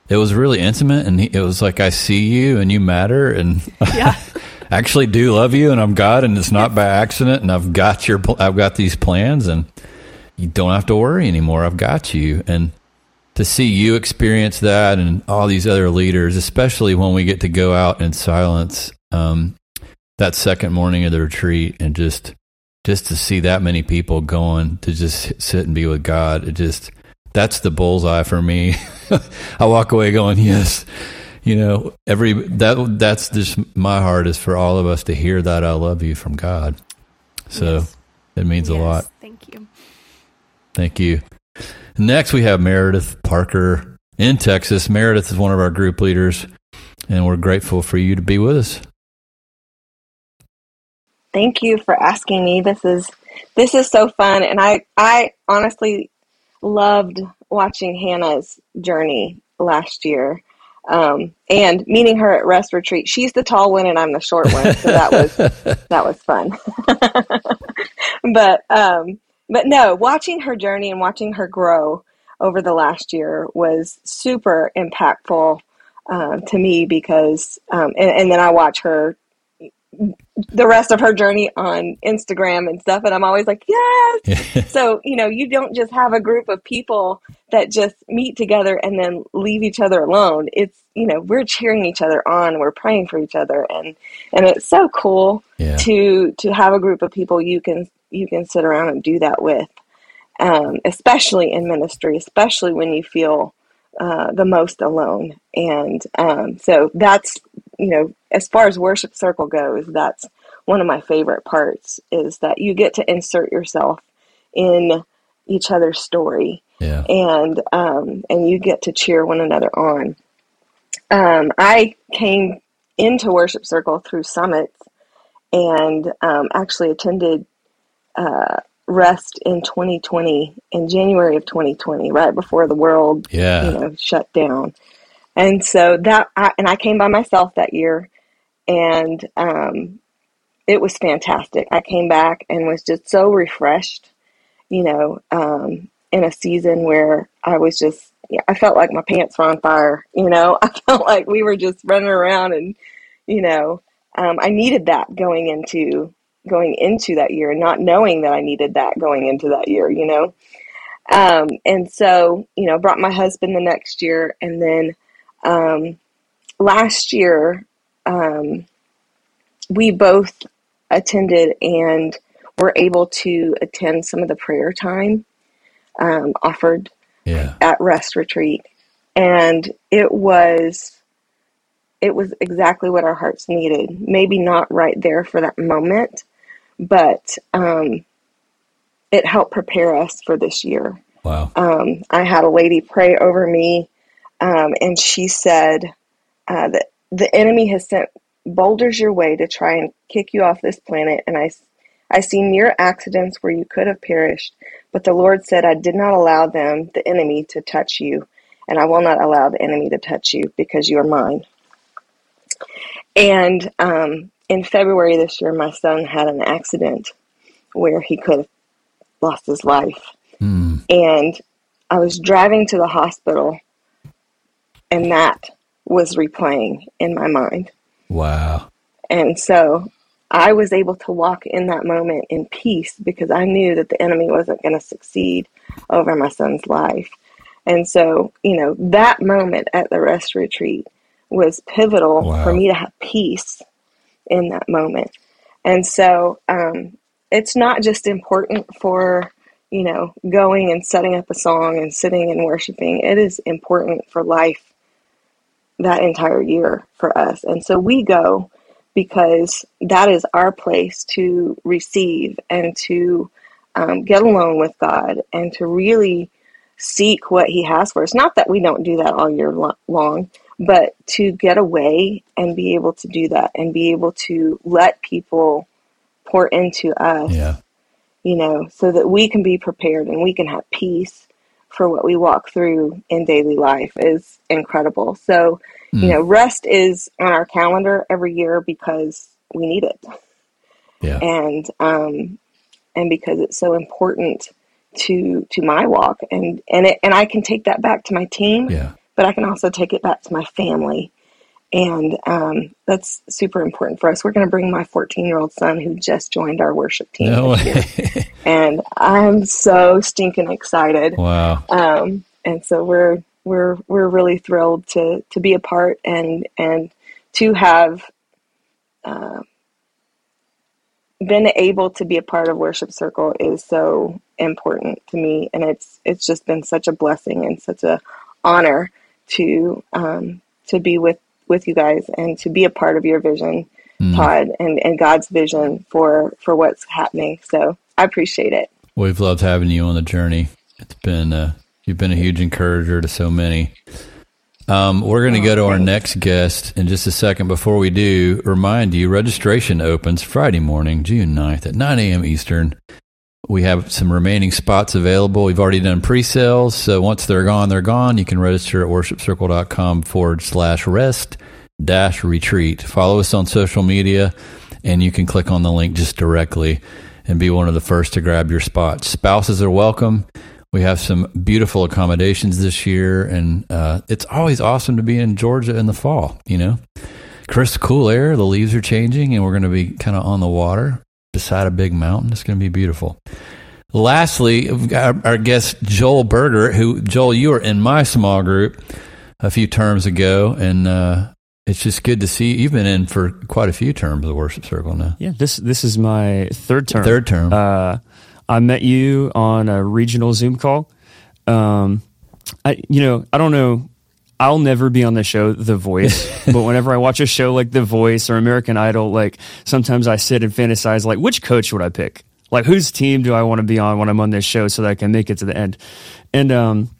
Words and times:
it 0.09 0.17
was 0.17 0.35
really 0.35 0.61
intimate. 0.61 1.07
And 1.07 1.21
it 1.21 1.41
was 1.41 1.63
like, 1.63 1.81
I 1.81 1.91
see 1.91 2.29
you 2.29 2.59
and 2.59 2.71
you 2.73 2.81
matter. 2.81 3.31
And 3.31 3.61
yeah. 3.81 4.19
actually 4.71 5.07
do 5.07 5.35
love 5.35 5.55
you 5.55 5.73
and 5.73 5.81
I'm 5.81 5.95
God 5.95 6.25
and 6.25 6.37
it's 6.37 6.53
not 6.53 6.75
by 6.75 6.87
accident. 6.87 7.43
And 7.43 7.51
I've 7.51 7.73
got 7.73 8.09
your, 8.09 8.21
I've 8.39 8.57
got 8.57 8.77
these 8.77 8.97
plans 8.97 9.47
and 9.47 9.65
you 10.37 10.47
don't 10.47 10.73
have 10.73 10.87
to 10.87 10.97
worry 10.97 11.29
anymore. 11.29 11.65
I've 11.65 11.77
got 11.77 12.15
you. 12.15 12.43
And 12.47 12.73
to 13.39 13.45
see 13.45 13.67
you 13.67 13.95
experience 13.95 14.59
that 14.59 14.99
and 14.99 15.23
all 15.29 15.47
these 15.47 15.65
other 15.65 15.91
leaders, 15.91 16.35
especially 16.35 16.97
when 16.97 17.15
we 17.15 17.23
get 17.23 17.43
to 17.43 17.49
go 17.49 17.73
out 17.73 18.03
in 18.03 18.13
silence 18.13 18.91
um, 19.13 19.55
that 20.17 20.35
second 20.35 20.73
morning 20.73 21.05
of 21.05 21.13
the 21.13 21.21
retreat 21.21 21.77
and 21.79 21.95
just 21.95 22.35
just 22.83 23.07
to 23.07 23.15
see 23.15 23.39
that 23.39 23.63
many 23.63 23.85
people 23.85 24.21
going 24.23 24.77
to 24.79 24.93
just 24.93 25.41
sit 25.41 25.65
and 25.67 25.73
be 25.73 25.87
with 25.87 26.03
God, 26.03 26.49
it 26.49 26.53
just 26.53 26.91
that's 27.33 27.61
the 27.61 27.71
bullseye 27.71 28.25
for 28.25 28.43
me. 28.43 28.75
I 29.61 29.67
walk 29.67 29.93
away 29.93 30.11
going, 30.11 30.41
yes, 30.41 30.85
you 31.45 31.55
know, 31.55 31.95
every 32.09 32.33
that 32.33 32.97
that's 32.99 33.29
just 33.29 33.57
my 33.77 34.01
heart 34.01 34.27
is 34.27 34.37
for 34.37 34.57
all 34.57 34.79
of 34.79 34.87
us 34.87 35.05
to 35.05 35.15
hear 35.15 35.41
that 35.43 35.63
I 35.63 35.75
love 35.75 36.03
you 36.03 36.17
from 36.17 36.33
God. 36.33 36.75
So 37.49 37.77
yes. 37.77 37.97
it 38.35 38.47
means 38.47 38.69
yes. 38.69 38.77
a 38.77 38.83
lot. 38.83 39.05
Thank 39.21 39.55
you. 39.55 39.69
Thank 40.75 40.99
you. 40.99 41.21
Next, 42.01 42.33
we 42.33 42.43
have 42.43 42.61
Meredith 42.61 43.21
Parker 43.25 43.99
in 44.19 44.37
Texas. 44.37 44.89
Meredith 44.89 45.33
is 45.33 45.37
one 45.37 45.51
of 45.51 45.59
our 45.59 45.71
group 45.71 46.01
leaders, 46.01 46.47
and 47.09 47.27
we're 47.27 47.37
grateful 47.37 47.83
for 47.83 47.99
you 47.99 48.15
to 48.15 48.23
be 48.23 48.39
with 48.39 48.57
us. 48.57 48.81
Thank 51.33 51.61
you 51.61 51.79
for 51.79 52.01
asking 52.01 52.45
me. 52.45 52.61
This 52.61 52.85
is 52.85 53.11
this 53.57 53.75
is 53.75 53.91
so 53.91 54.09
fun, 54.11 54.45
and 54.45 54.61
I 54.61 54.87
I 54.97 55.33
honestly 55.49 56.09
loved 56.63 57.21
watching 57.51 57.97
Hannah's 57.97 58.61
journey 58.81 59.41
last 59.59 60.05
year. 60.05 60.41
Um, 60.89 61.35
and 61.51 61.87
meeting 61.87 62.17
her 62.19 62.39
at 62.39 62.47
rest 62.47 62.73
retreat. 62.73 63.09
She's 63.09 63.33
the 63.35 63.43
tall 63.43 63.73
one 63.73 63.87
and 63.87 63.99
I'm 63.99 64.13
the 64.13 64.21
short 64.21 64.51
one, 64.55 64.73
so 64.77 64.89
that 64.89 65.13
was 65.13 65.37
that 65.89 66.05
was 66.05 66.23
fun. 66.23 66.53
but 68.33 68.63
um, 68.71 69.19
but 69.49 69.67
no, 69.67 69.95
watching 69.95 70.41
her 70.41 70.57
journey 70.57 70.91
and 70.91 71.01
watching 71.01 71.33
her 71.35 71.47
grow 71.47 72.05
over 72.41 72.63
the 72.63 72.75
last 72.75 73.13
year 73.13 73.47
was 73.55 73.99
super 74.05 74.71
impactful 74.77 75.61
uh, 76.09 76.39
to 76.39 76.59
me 76.59 76.87
because, 76.87 77.59
um, 77.71 77.93
and, 77.99 78.11
and, 78.11 78.31
then 78.31 78.41
I 78.41 78.51
watch 78.51 78.81
her 78.81 79.17
the 79.93 80.67
rest 80.67 80.91
of 80.91 81.01
her 81.01 81.13
journey 81.13 81.51
on 81.57 81.97
Instagram 82.05 82.69
and 82.69 82.81
stuff, 82.81 83.03
and 83.05 83.13
I'm 83.13 83.25
always 83.25 83.47
like, 83.47 83.65
yes. 83.69 84.71
so 84.71 85.01
you 85.05 85.17
know, 85.17 85.27
you 85.27 85.49
don't 85.49 85.75
just 85.75 85.93
have 85.93 86.13
a 86.13 86.21
group 86.21 86.49
of 86.49 86.63
people 86.63 87.23
that 87.51 87.71
just 87.71 87.97
meet 88.09 88.37
together 88.37 88.77
and 88.77 88.99
then 88.99 89.25
leave 89.33 89.63
each 89.63 89.81
other 89.81 90.03
alone. 90.03 90.49
It's 90.53 90.79
you 90.95 91.07
know, 91.07 91.21
we're 91.21 91.45
cheering 91.45 91.85
each 91.85 92.03
other 92.03 92.27
on, 92.27 92.59
we're 92.59 92.73
praying 92.73 93.09
for 93.09 93.19
each 93.19 93.35
other, 93.35 93.67
and 93.69 93.97
and 94.33 94.47
it's 94.47 94.67
so 94.67 94.89
cool 94.89 95.43
yeah. 95.59 95.77
to 95.79 96.33
to 96.39 96.53
have 96.53 96.73
a 96.73 96.81
group 96.81 97.03
of 97.03 97.11
people 97.11 97.41
you 97.41 97.61
can 97.61 97.91
you 98.11 98.27
can 98.29 98.45
sit 98.45 98.65
around 98.65 98.89
and 98.89 99.03
do 99.03 99.19
that 99.19 99.43
with, 99.43 99.69
um, 100.41 100.79
especially 100.85 101.53
in 101.53 101.69
ministry, 101.69 102.17
especially 102.17 102.73
when 102.73 102.93
you 102.93 103.03
feel 103.03 103.55
uh, 104.01 104.33
the 104.33 104.45
most 104.45 104.81
alone. 104.81 105.35
And 105.55 106.03
um, 106.17 106.59
so 106.59 106.91
that's, 106.95 107.39
you 107.79 107.89
know, 107.89 108.15
as 108.31 108.49
far 108.49 108.67
as 108.67 108.79
worship 108.79 109.15
circle 109.15 109.47
goes, 109.47 109.87
that's 109.87 110.25
one 110.65 110.81
of 110.81 110.87
my 110.87 111.01
favorite 111.01 111.45
parts 111.45 111.99
is 112.13 112.39
that 112.39 112.59
you 112.59 112.75
get 112.75 112.95
to 112.95 113.11
insert 113.11 113.51
yourself 113.53 114.01
in 114.55 115.03
each 115.47 115.71
other's 115.71 115.99
story 115.99 116.63
Yeah. 116.79 117.05
and 117.09 117.61
um, 117.73 118.25
and 118.29 118.49
you 118.49 118.59
get 118.59 118.83
to 118.83 118.93
cheer 118.93 119.25
one 119.25 119.41
another 119.41 119.71
on. 119.77 120.17
Um, 121.11 121.53
I 121.57 121.95
came 122.13 122.61
into 122.99 123.33
Worship 123.33 123.65
Circle 123.65 124.01
through 124.01 124.25
Summits 124.25 124.77
and 125.53 126.13
um, 126.21 126.49
actually 126.53 126.91
attended 126.91 127.47
uh, 128.19 128.57
Rest 128.87 129.39
in 129.45 129.61
2020 129.63 130.55
in 130.73 130.89
January 130.89 131.37
of 131.37 131.45
2020, 131.47 132.11
right 132.11 132.35
before 132.35 132.67
the 132.67 132.75
world 132.75 133.29
Yeah. 133.31 133.65
you 133.65 133.79
know 133.79 133.95
shut 133.99 134.33
down. 134.33 134.75
And 135.37 135.65
so 135.65 135.97
that 135.99 136.29
I, 136.37 136.53
and 136.59 136.69
I 136.69 136.77
came 136.77 136.99
by 136.99 137.09
myself 137.09 137.55
that 137.55 137.73
year, 137.73 138.09
and 138.67 139.25
um, 139.37 140.01
it 140.67 140.81
was 140.81 140.97
fantastic. 140.99 141.69
I 141.71 141.81
came 141.81 142.09
back 142.09 142.45
and 142.49 142.67
was 142.67 142.83
just 142.83 143.09
so 143.09 143.31
refreshed, 143.31 144.11
you 144.69 144.85
know, 144.85 145.21
um, 145.31 145.89
in 146.13 146.25
a 146.25 146.33
season 146.33 146.83
where 146.83 147.29
I 147.45 147.59
was 147.59 147.79
just, 147.79 148.13
yeah, 148.31 148.43
I 148.49 148.55
felt 148.55 148.77
like 148.77 148.93
my 148.93 149.03
pants 149.03 149.39
were 149.39 149.47
on 149.47 149.61
fire, 149.61 150.05
you 150.15 150.29
know, 150.29 150.59
I 150.63 150.69
felt 150.87 151.03
like 151.07 151.27
we 151.27 151.43
were 151.43 151.57
just 151.57 151.81
running 151.85 152.09
around 152.09 152.53
and, 152.53 152.75
you 153.27 153.43
know, 153.43 153.81
um, 154.17 154.39
I 154.41 154.51
needed 154.51 154.87
that 154.87 155.15
going 155.15 155.49
into, 155.49 156.13
going 156.49 156.75
into 156.75 157.17
that 157.17 157.33
year, 157.33 157.51
and 157.51 157.61
not 157.61 157.81
knowing 157.81 158.23
that 158.23 158.33
I 158.33 158.41
needed 158.41 158.75
that 158.75 158.99
going 158.99 159.27
into 159.27 159.49
that 159.51 159.69
year, 159.69 159.91
you 159.91 160.07
know? 160.07 160.35
Um, 161.11 161.49
and 161.65 161.91
so, 161.91 162.47
you 162.57 162.67
know, 162.67 162.79
brought 162.79 162.99
my 162.99 163.11
husband 163.11 163.57
the 163.57 163.61
next 163.61 164.03
year 164.03 164.37
and 164.43 164.61
then, 164.61 164.95
um, 165.45 165.99
last 166.59 167.13
year, 167.13 167.65
um, 168.07 168.67
we 169.71 169.91
both 169.91 170.43
attended 170.91 171.55
and 171.61 172.17
were 172.59 172.73
able 172.77 173.07
to 173.07 173.55
attend 173.63 174.05
some 174.05 174.21
of 174.21 174.29
the 174.29 174.37
prayer 174.37 174.73
time 174.73 175.25
um, 176.01 176.33
offered 176.43 176.91
Yeah. 177.25 177.55
at 177.61 177.81
Rest 177.81 178.17
Retreat, 178.17 178.63
and 179.15 179.71
it 179.91 180.11
was 180.13 180.95
it 182.01 182.15
was 182.15 182.33
exactly 182.41 182.91
what 182.91 183.03
our 183.03 183.15
hearts 183.15 183.49
needed. 183.49 184.01
Maybe 184.01 184.39
not 184.39 184.73
right 184.73 184.95
there 185.01 185.25
for 185.25 185.41
that 185.41 185.59
moment, 185.59 186.23
but 186.79 187.37
um, 187.53 188.05
it 189.11 189.27
helped 189.27 189.53
prepare 189.53 189.97
us 189.97 190.21
for 190.25 190.37
this 190.37 190.65
year. 190.65 191.01
Wow. 191.23 191.51
Um, 191.57 192.03
I 192.11 192.23
had 192.23 192.45
a 192.45 192.51
lady 192.51 192.81
pray 192.81 193.17
over 193.17 193.47
me, 193.47 193.89
um, 194.41 194.75
and 194.81 194.99
she 194.99 195.29
said 195.29 195.85
uh, 196.47 196.69
that 196.69 196.87
the 197.11 197.35
enemy 197.35 197.69
has 197.69 197.89
sent 197.89 198.09
boulders 198.47 198.99
your 198.99 199.13
way 199.13 199.37
to 199.37 199.49
try 199.49 199.77
and 199.77 199.93
kick 200.09 200.33
you 200.33 200.43
off 200.43 200.61
this 200.61 200.79
planet, 200.79 201.25
and 201.27 201.37
I, 201.37 201.51
I 202.11 202.21
see 202.21 202.43
near 202.43 202.75
accidents 202.79 203.39
where 203.43 203.53
you 203.53 203.65
could 203.65 203.87
have 203.87 204.01
perished, 204.01 204.55
but 204.93 205.05
the 205.05 205.13
Lord 205.13 205.45
said, 205.45 205.65
I 205.65 205.75
did 205.75 205.95
not 205.95 206.15
allow 206.15 206.47
them, 206.47 206.91
the 206.95 207.07
enemy, 207.07 207.45
to 207.51 207.61
touch 207.61 208.01
you, 208.01 208.27
and 208.69 208.79
I 208.79 208.87
will 208.87 209.03
not 209.03 209.21
allow 209.21 209.49
the 209.49 209.61
enemy 209.61 209.91
to 209.91 209.99
touch 209.99 210.33
you 210.33 210.53
because 210.57 210.89
you 210.89 210.99
are 210.99 211.05
mine. 211.05 211.45
And 213.17 213.71
um, 213.79 214.31
in 214.49 214.65
February 214.65 215.17
this 215.17 215.41
year, 215.41 215.53
my 215.53 215.71
son 215.71 216.05
had 216.05 216.29
an 216.29 216.43
accident 216.43 217.13
where 217.75 218.01
he 218.01 218.17
could 218.17 218.39
have 218.39 218.49
lost 219.21 219.47
his 219.47 219.65
life. 219.65 220.17
Hmm. 220.39 220.77
And 220.89 221.39
I 221.91 221.99
was 221.99 222.19
driving 222.19 222.67
to 222.69 222.77
the 222.77 222.87
hospital, 222.87 223.59
and 224.91 225.11
that 225.11 225.51
was 225.85 226.17
replaying 226.17 226.87
in 226.99 227.15
my 227.15 227.29
mind. 227.29 227.71
Wow. 228.09 228.71
And 229.11 229.39
so 229.39 229.91
I 230.31 230.53
was 230.53 230.73
able 230.73 230.97
to 230.97 231.13
walk 231.13 231.47
in 231.47 231.67
that 231.69 231.85
moment 231.85 232.27
in 232.29 232.47
peace 232.47 232.95
because 233.03 233.31
I 233.31 233.45
knew 233.45 233.75
that 233.75 233.89
the 233.89 234.01
enemy 234.01 234.31
wasn't 234.31 234.63
going 234.63 234.79
to 234.79 234.85
succeed 234.85 235.49
over 235.89 236.15
my 236.15 236.29
son's 236.29 236.67
life. 236.67 237.09
And 237.65 237.89
so, 237.89 238.33
you 238.43 238.57
know, 238.57 238.77
that 238.79 239.21
moment 239.21 239.69
at 239.73 239.91
the 239.91 240.01
rest 240.01 240.35
retreat 240.35 240.87
was 241.31 241.61
pivotal 241.67 242.23
Wow. 242.23 242.45
for 242.45 242.53
me 242.53 242.69
to 242.69 242.75
have 242.75 242.93
peace 243.01 243.63
in 244.31 244.51
that 244.51 244.69
moment. 244.69 245.11
And 245.65 245.85
so, 245.85 246.39
um, 246.49 246.97
it's 247.31 247.57
not 247.57 247.83
just 247.83 248.07
important 248.07 248.67
for, 248.81 249.31
you 249.71 249.83
know, 249.83 250.15
going 250.29 250.71
and 250.73 250.85
setting 250.85 251.15
up 251.15 251.31
a 251.31 251.35
song 251.35 251.79
and 251.79 251.93
sitting 251.93 252.31
and 252.31 252.45
worshiping. 252.45 253.01
It 253.01 253.19
is 253.19 253.39
important 253.41 254.11
for 254.11 254.25
life 254.25 254.73
that 255.79 256.03
entire 256.03 256.43
year 256.43 256.85
for 256.95 257.17
us. 257.17 257.45
And 257.45 257.65
so 257.65 257.79
we 257.79 258.03
go 258.03 258.51
because 258.95 259.65
that 259.81 260.09
is 260.09 260.27
our 260.35 260.51
place 260.51 261.05
to 261.05 261.57
receive 261.65 262.39
and 262.51 262.77
to 262.77 263.31
um, 263.75 264.03
get 264.03 264.23
alone 264.23 264.59
with 264.59 264.73
God 264.81 265.21
and 265.33 265.53
to 265.55 265.67
really 265.67 266.31
seek 266.79 267.31
what 267.31 267.49
He 267.49 267.63
has 267.65 267.93
for 267.93 268.03
us. 268.03 268.15
Not 268.15 268.35
that 268.37 268.51
we 268.51 268.61
don't 268.61 268.83
do 268.83 268.97
that 268.97 269.15
all 269.15 269.31
year 269.31 269.53
lo- 269.53 269.77
long, 269.87 270.31
but 270.59 270.95
to 271.07 271.33
get 271.33 271.57
away 271.59 272.23
and 272.37 272.57
be 272.57 272.75
able 272.75 272.93
to 272.93 273.09
do 273.09 273.29
that 273.29 273.51
and 273.55 273.73
be 273.73 273.93
able 273.93 274.13
to 274.13 274.59
let 274.65 275.01
people 275.03 275.69
pour 276.25 276.49
into 276.49 276.93
us 277.01 277.33
Yeah. 277.33 277.57
you 278.25 278.37
know, 278.37 278.69
so 278.69 278.93
that 278.93 279.09
we 279.09 279.29
can 279.29 279.43
be 279.43 279.59
prepared 279.59 280.09
and 280.09 280.23
we 280.23 280.35
can 280.35 280.47
have 280.49 280.69
peace 280.71 281.27
for 281.69 281.89
what 281.89 282.05
we 282.05 282.17
walk 282.17 282.51
through 282.51 283.03
in 283.09 283.25
daily 283.25 283.55
life 283.57 283.93
is 283.97 284.39
incredible. 284.51 285.15
So, 285.15 285.61
you 285.93 286.09
know, 286.09 286.21
rest 286.23 286.67
is 286.67 287.11
on 287.21 287.29
our 287.33 287.47
calendar 287.47 288.05
every 288.11 288.35
year 288.35 288.61
because 288.61 289.29
we 289.55 289.67
need 289.67 289.85
it. 289.85 290.05
Yeah. 291.01 291.19
And 291.19 291.67
um 291.79 292.39
and 292.97 293.09
because 293.09 293.39
it's 293.39 293.57
so 293.57 293.75
important 293.75 294.49
to 294.97 295.47
to 295.51 295.63
my 295.63 295.87
walk 295.87 296.21
and 296.31 296.61
and 296.69 296.87
it, 296.87 296.99
and 297.03 297.15
I 297.15 297.25
can 297.27 297.43
take 297.43 297.65
that 297.65 297.81
back 297.81 298.05
to 298.05 298.15
my 298.15 298.25
team, 298.27 298.71
Yeah. 298.71 298.93
But 299.19 299.27
I 299.27 299.33
can 299.33 299.45
also 299.45 299.69
take 299.69 299.93
it 299.93 300.01
back 300.01 300.23
to 300.23 300.33
my 300.33 300.45
family. 300.45 301.11
And 301.73 302.17
um, 302.25 302.73
that's 302.87 303.21
super 303.29 303.61
important 303.63 303.99
for 303.99 304.09
us. 304.09 304.23
We're 304.23 304.31
going 304.31 304.47
to 304.47 304.51
bring 304.51 304.71
my 304.71 304.85
14 304.85 305.27
year 305.27 305.39
old 305.39 305.53
son 305.53 305.81
who 305.81 305.97
just 305.97 306.33
joined 306.33 306.61
our 306.61 306.73
worship 306.73 307.11
team. 307.11 307.33
No 307.33 307.57
and 308.45 308.81
I'm 308.97 309.45
so 309.45 310.01
stinking 310.01 310.53
excited. 310.53 311.17
wow. 311.17 311.65
Um, 311.69 312.25
and 312.45 312.65
so 312.65 312.85
we're 312.85 313.25
we're 313.43 313.77
we're 313.89 314.07
really 314.07 314.39
thrilled 314.39 314.87
to 314.89 315.25
to 315.31 315.41
be 315.41 315.55
a 315.55 315.59
part 315.59 315.99
and 316.05 316.47
and 316.57 316.93
to 317.33 317.55
have 317.55 318.09
uh, 319.03 319.41
been 321.19 321.51
able 321.57 321.91
to 321.91 322.05
be 322.05 322.19
a 322.19 322.23
part 322.23 322.47
of 322.47 322.57
Worship 322.57 322.93
Circle 322.93 323.35
is 323.41 323.65
so 323.65 324.21
important 324.39 325.03
to 325.09 325.17
me, 325.17 325.51
and 325.53 325.65
it's 325.65 325.99
it's 326.05 326.25
just 326.25 326.47
been 326.47 326.63
such 326.63 326.87
a 326.87 326.93
blessing 326.93 327.45
and 327.45 327.61
such 327.61 327.83
a 327.83 328.01
honor 328.45 328.93
to 329.29 329.83
um, 329.93 330.41
to 330.69 330.81
be 330.81 330.99
with 330.99 331.19
with 331.49 331.67
you 331.67 331.75
guys 331.75 332.09
and 332.17 332.39
to 332.41 332.51
be 332.51 332.65
a 332.65 332.71
part 332.71 332.97
of 332.97 333.05
your 333.05 333.21
vision, 333.21 333.67
Todd, 334.15 334.49
and 334.61 334.79
and 334.85 334.99
God's 334.99 335.29
vision 335.29 335.85
for 335.89 336.35
for 336.39 336.55
what's 336.55 336.85
happening. 336.85 337.41
So 337.43 337.77
I 337.97 338.05
appreciate 338.05 338.53
it. 338.53 338.71
We've 338.95 339.21
loved 339.21 339.41
having 339.41 339.71
you 339.71 339.85
on 339.85 339.95
the 339.95 340.03
journey. 340.03 340.49
It's 340.79 340.95
been 340.95 341.33
uh, 341.33 341.53
you've 341.85 341.99
been 341.99 342.13
a 342.13 342.17
huge 342.17 342.41
encourager 342.41 343.01
to 343.01 343.09
so 343.09 343.31
many. 343.31 343.73
Um, 344.69 345.01
we're 345.01 345.23
going 345.23 345.41
to 345.41 345.41
go 345.41 345.55
to 345.55 345.65
our 345.65 345.79
next 345.79 346.21
guest 346.21 346.77
in 346.77 346.89
just 346.89 347.07
a 347.07 347.11
second. 347.11 347.49
Before 347.49 347.79
we 347.79 347.89
do, 347.89 348.43
remind 348.45 348.93
you 348.93 349.09
registration 349.09 349.81
opens 349.81 350.23
Friday 350.23 350.61
morning, 350.61 351.05
June 351.05 351.35
9th 351.35 351.65
at 351.65 351.75
9 351.75 351.99
a.m. 351.99 352.23
Eastern. 352.23 352.75
We 353.47 353.63
have 353.63 353.93
some 353.93 354.13
remaining 354.13 354.51
spots 354.51 354.95
available. 354.95 355.45
We've 355.45 355.61
already 355.61 355.81
done 355.81 356.01
pre 356.01 356.23
sales. 356.23 356.75
So 356.75 357.01
once 357.01 357.27
they're 357.27 357.45
gone, 357.45 357.69
they're 357.69 357.81
gone. 357.81 358.19
You 358.19 358.25
can 358.25 358.41
register 358.41 358.83
at 358.83 358.89
worshipcircle.com 358.89 360.03
forward 360.03 360.43
slash 360.43 360.87
rest 360.87 361.37
dash 361.83 362.25
retreat. 362.25 362.83
Follow 362.83 363.21
us 363.21 363.33
on 363.33 363.47
social 363.47 363.83
media 363.83 364.35
and 364.83 365.03
you 365.03 365.13
can 365.13 365.27
click 365.27 365.51
on 365.51 365.63
the 365.63 365.73
link 365.73 365.95
just 365.95 366.17
directly 366.17 366.81
and 367.27 367.39
be 367.39 367.51
one 367.51 367.69
of 367.69 367.75
the 367.75 367.81
first 367.81 368.15
to 368.15 368.21
grab 368.21 368.51
your 368.51 368.61
spot. 368.61 369.05
Spouses 369.05 369.63
are 369.63 369.71
welcome. 369.71 370.27
We 370.73 370.83
have 370.83 370.99
some 370.99 371.31
beautiful 371.45 371.85
accommodations 371.85 372.59
this 372.59 372.85
year, 372.85 373.25
and 373.25 373.65
uh, 373.71 374.03
it's 374.09 374.27
always 374.27 374.61
awesome 374.61 374.99
to 374.99 375.03
be 375.03 375.19
in 375.19 375.37
Georgia 375.37 375.77
in 375.77 375.87
the 375.87 375.95
fall. 375.95 376.39
You 376.45 376.59
know, 376.59 376.79
crisp, 377.49 377.81
cool 377.81 378.11
air. 378.11 378.37
The 378.37 378.45
leaves 378.45 378.75
are 378.75 378.83
changing, 378.83 379.35
and 379.35 379.43
we're 379.43 379.53
going 379.53 379.63
to 379.63 379.71
be 379.71 379.93
kind 379.93 380.15
of 380.15 380.27
on 380.27 380.41
the 380.41 380.47
water 380.47 381.03
beside 381.33 381.67
a 381.67 381.71
big 381.71 381.93
mountain. 381.93 382.33
It's 382.33 382.43
going 382.43 382.59
to 382.59 382.63
be 382.63 382.69
beautiful. 382.69 383.19
Lastly, 383.93 384.71
we've 384.71 384.89
got 384.89 385.25
our, 385.25 385.33
our 385.33 385.39
guest 385.39 385.77
Joel 385.83 386.25
Berger, 386.25 386.73
who 386.73 387.01
Joel, 387.01 387.33
you 387.33 387.51
were 387.51 387.61
in 387.61 387.81
my 387.81 388.03
small 388.03 388.43
group 388.43 388.83
a 389.41 389.51
few 389.51 389.67
terms 389.67 390.05
ago, 390.05 390.55
and 390.59 390.87
uh, 390.87 391.33
it's 391.67 391.83
just 391.83 392.03
good 392.03 392.21
to 392.21 392.27
see 392.27 392.57
you've 392.57 392.73
been 392.73 392.87
in 392.87 393.07
for 393.07 393.31
quite 393.31 393.69
a 393.69 393.73
few 393.73 393.93
terms 393.93 394.25
of 394.25 394.29
the 394.29 394.35
worship 394.35 394.67
circle 394.67 394.95
now. 394.95 395.17
Yeah, 395.19 395.33
this 395.37 395.57
this 395.57 395.85
is 395.85 395.97
my 395.97 396.49
third 396.53 396.87
term. 396.87 397.05
Third 397.05 397.27
term. 397.27 397.53
Uh, 397.53 397.99
I 398.49 398.61
met 398.61 398.83
you 398.83 399.33
on 399.35 399.69
a 399.69 399.83
regional 399.83 400.35
Zoom 400.35 400.57
call. 400.57 400.91
Um, 401.47 402.03
I 402.65 402.81
you 402.89 403.01
know 403.01 403.25
I 403.33 403.39
don't 403.39 403.53
know. 403.53 403.89
I'll 404.41 404.59
never 404.61 404.89
be 404.91 405.03
on 405.05 405.15
the 405.15 405.25
show 405.25 405.53
The 405.53 405.77
Voice, 405.77 406.47
but 406.53 406.63
whenever 406.63 406.93
I 406.93 406.97
watch 406.97 407.19
a 407.21 407.27
show 407.27 407.53
like 407.55 407.71
The 407.73 407.83
Voice 407.83 408.31
or 408.31 408.37
American 408.37 408.77
Idol, 408.77 409.11
like 409.11 409.39
sometimes 409.65 410.07
I 410.07 410.17
sit 410.17 410.43
and 410.45 410.53
fantasize 410.53 411.05
like 411.05 411.19
which 411.19 411.43
coach 411.43 411.73
would 411.73 411.83
I 411.83 411.89
pick? 411.89 412.25
Like 412.51 412.65
whose 412.65 412.91
team 412.91 413.23
do 413.23 413.35
I 413.35 413.43
want 413.43 413.59
to 413.59 413.63
be 413.65 413.79
on 413.79 413.99
when 413.99 414.09
I'm 414.09 414.21
on 414.21 414.31
this 414.31 414.45
show 414.45 414.69
so 414.69 414.83
that 414.83 414.89
I 414.89 414.95
can 414.95 415.11
make 415.13 415.29
it 415.29 415.39
to 415.39 415.45
the 415.45 415.57
end? 415.57 415.77
And 416.33 416.53
um 416.53 416.91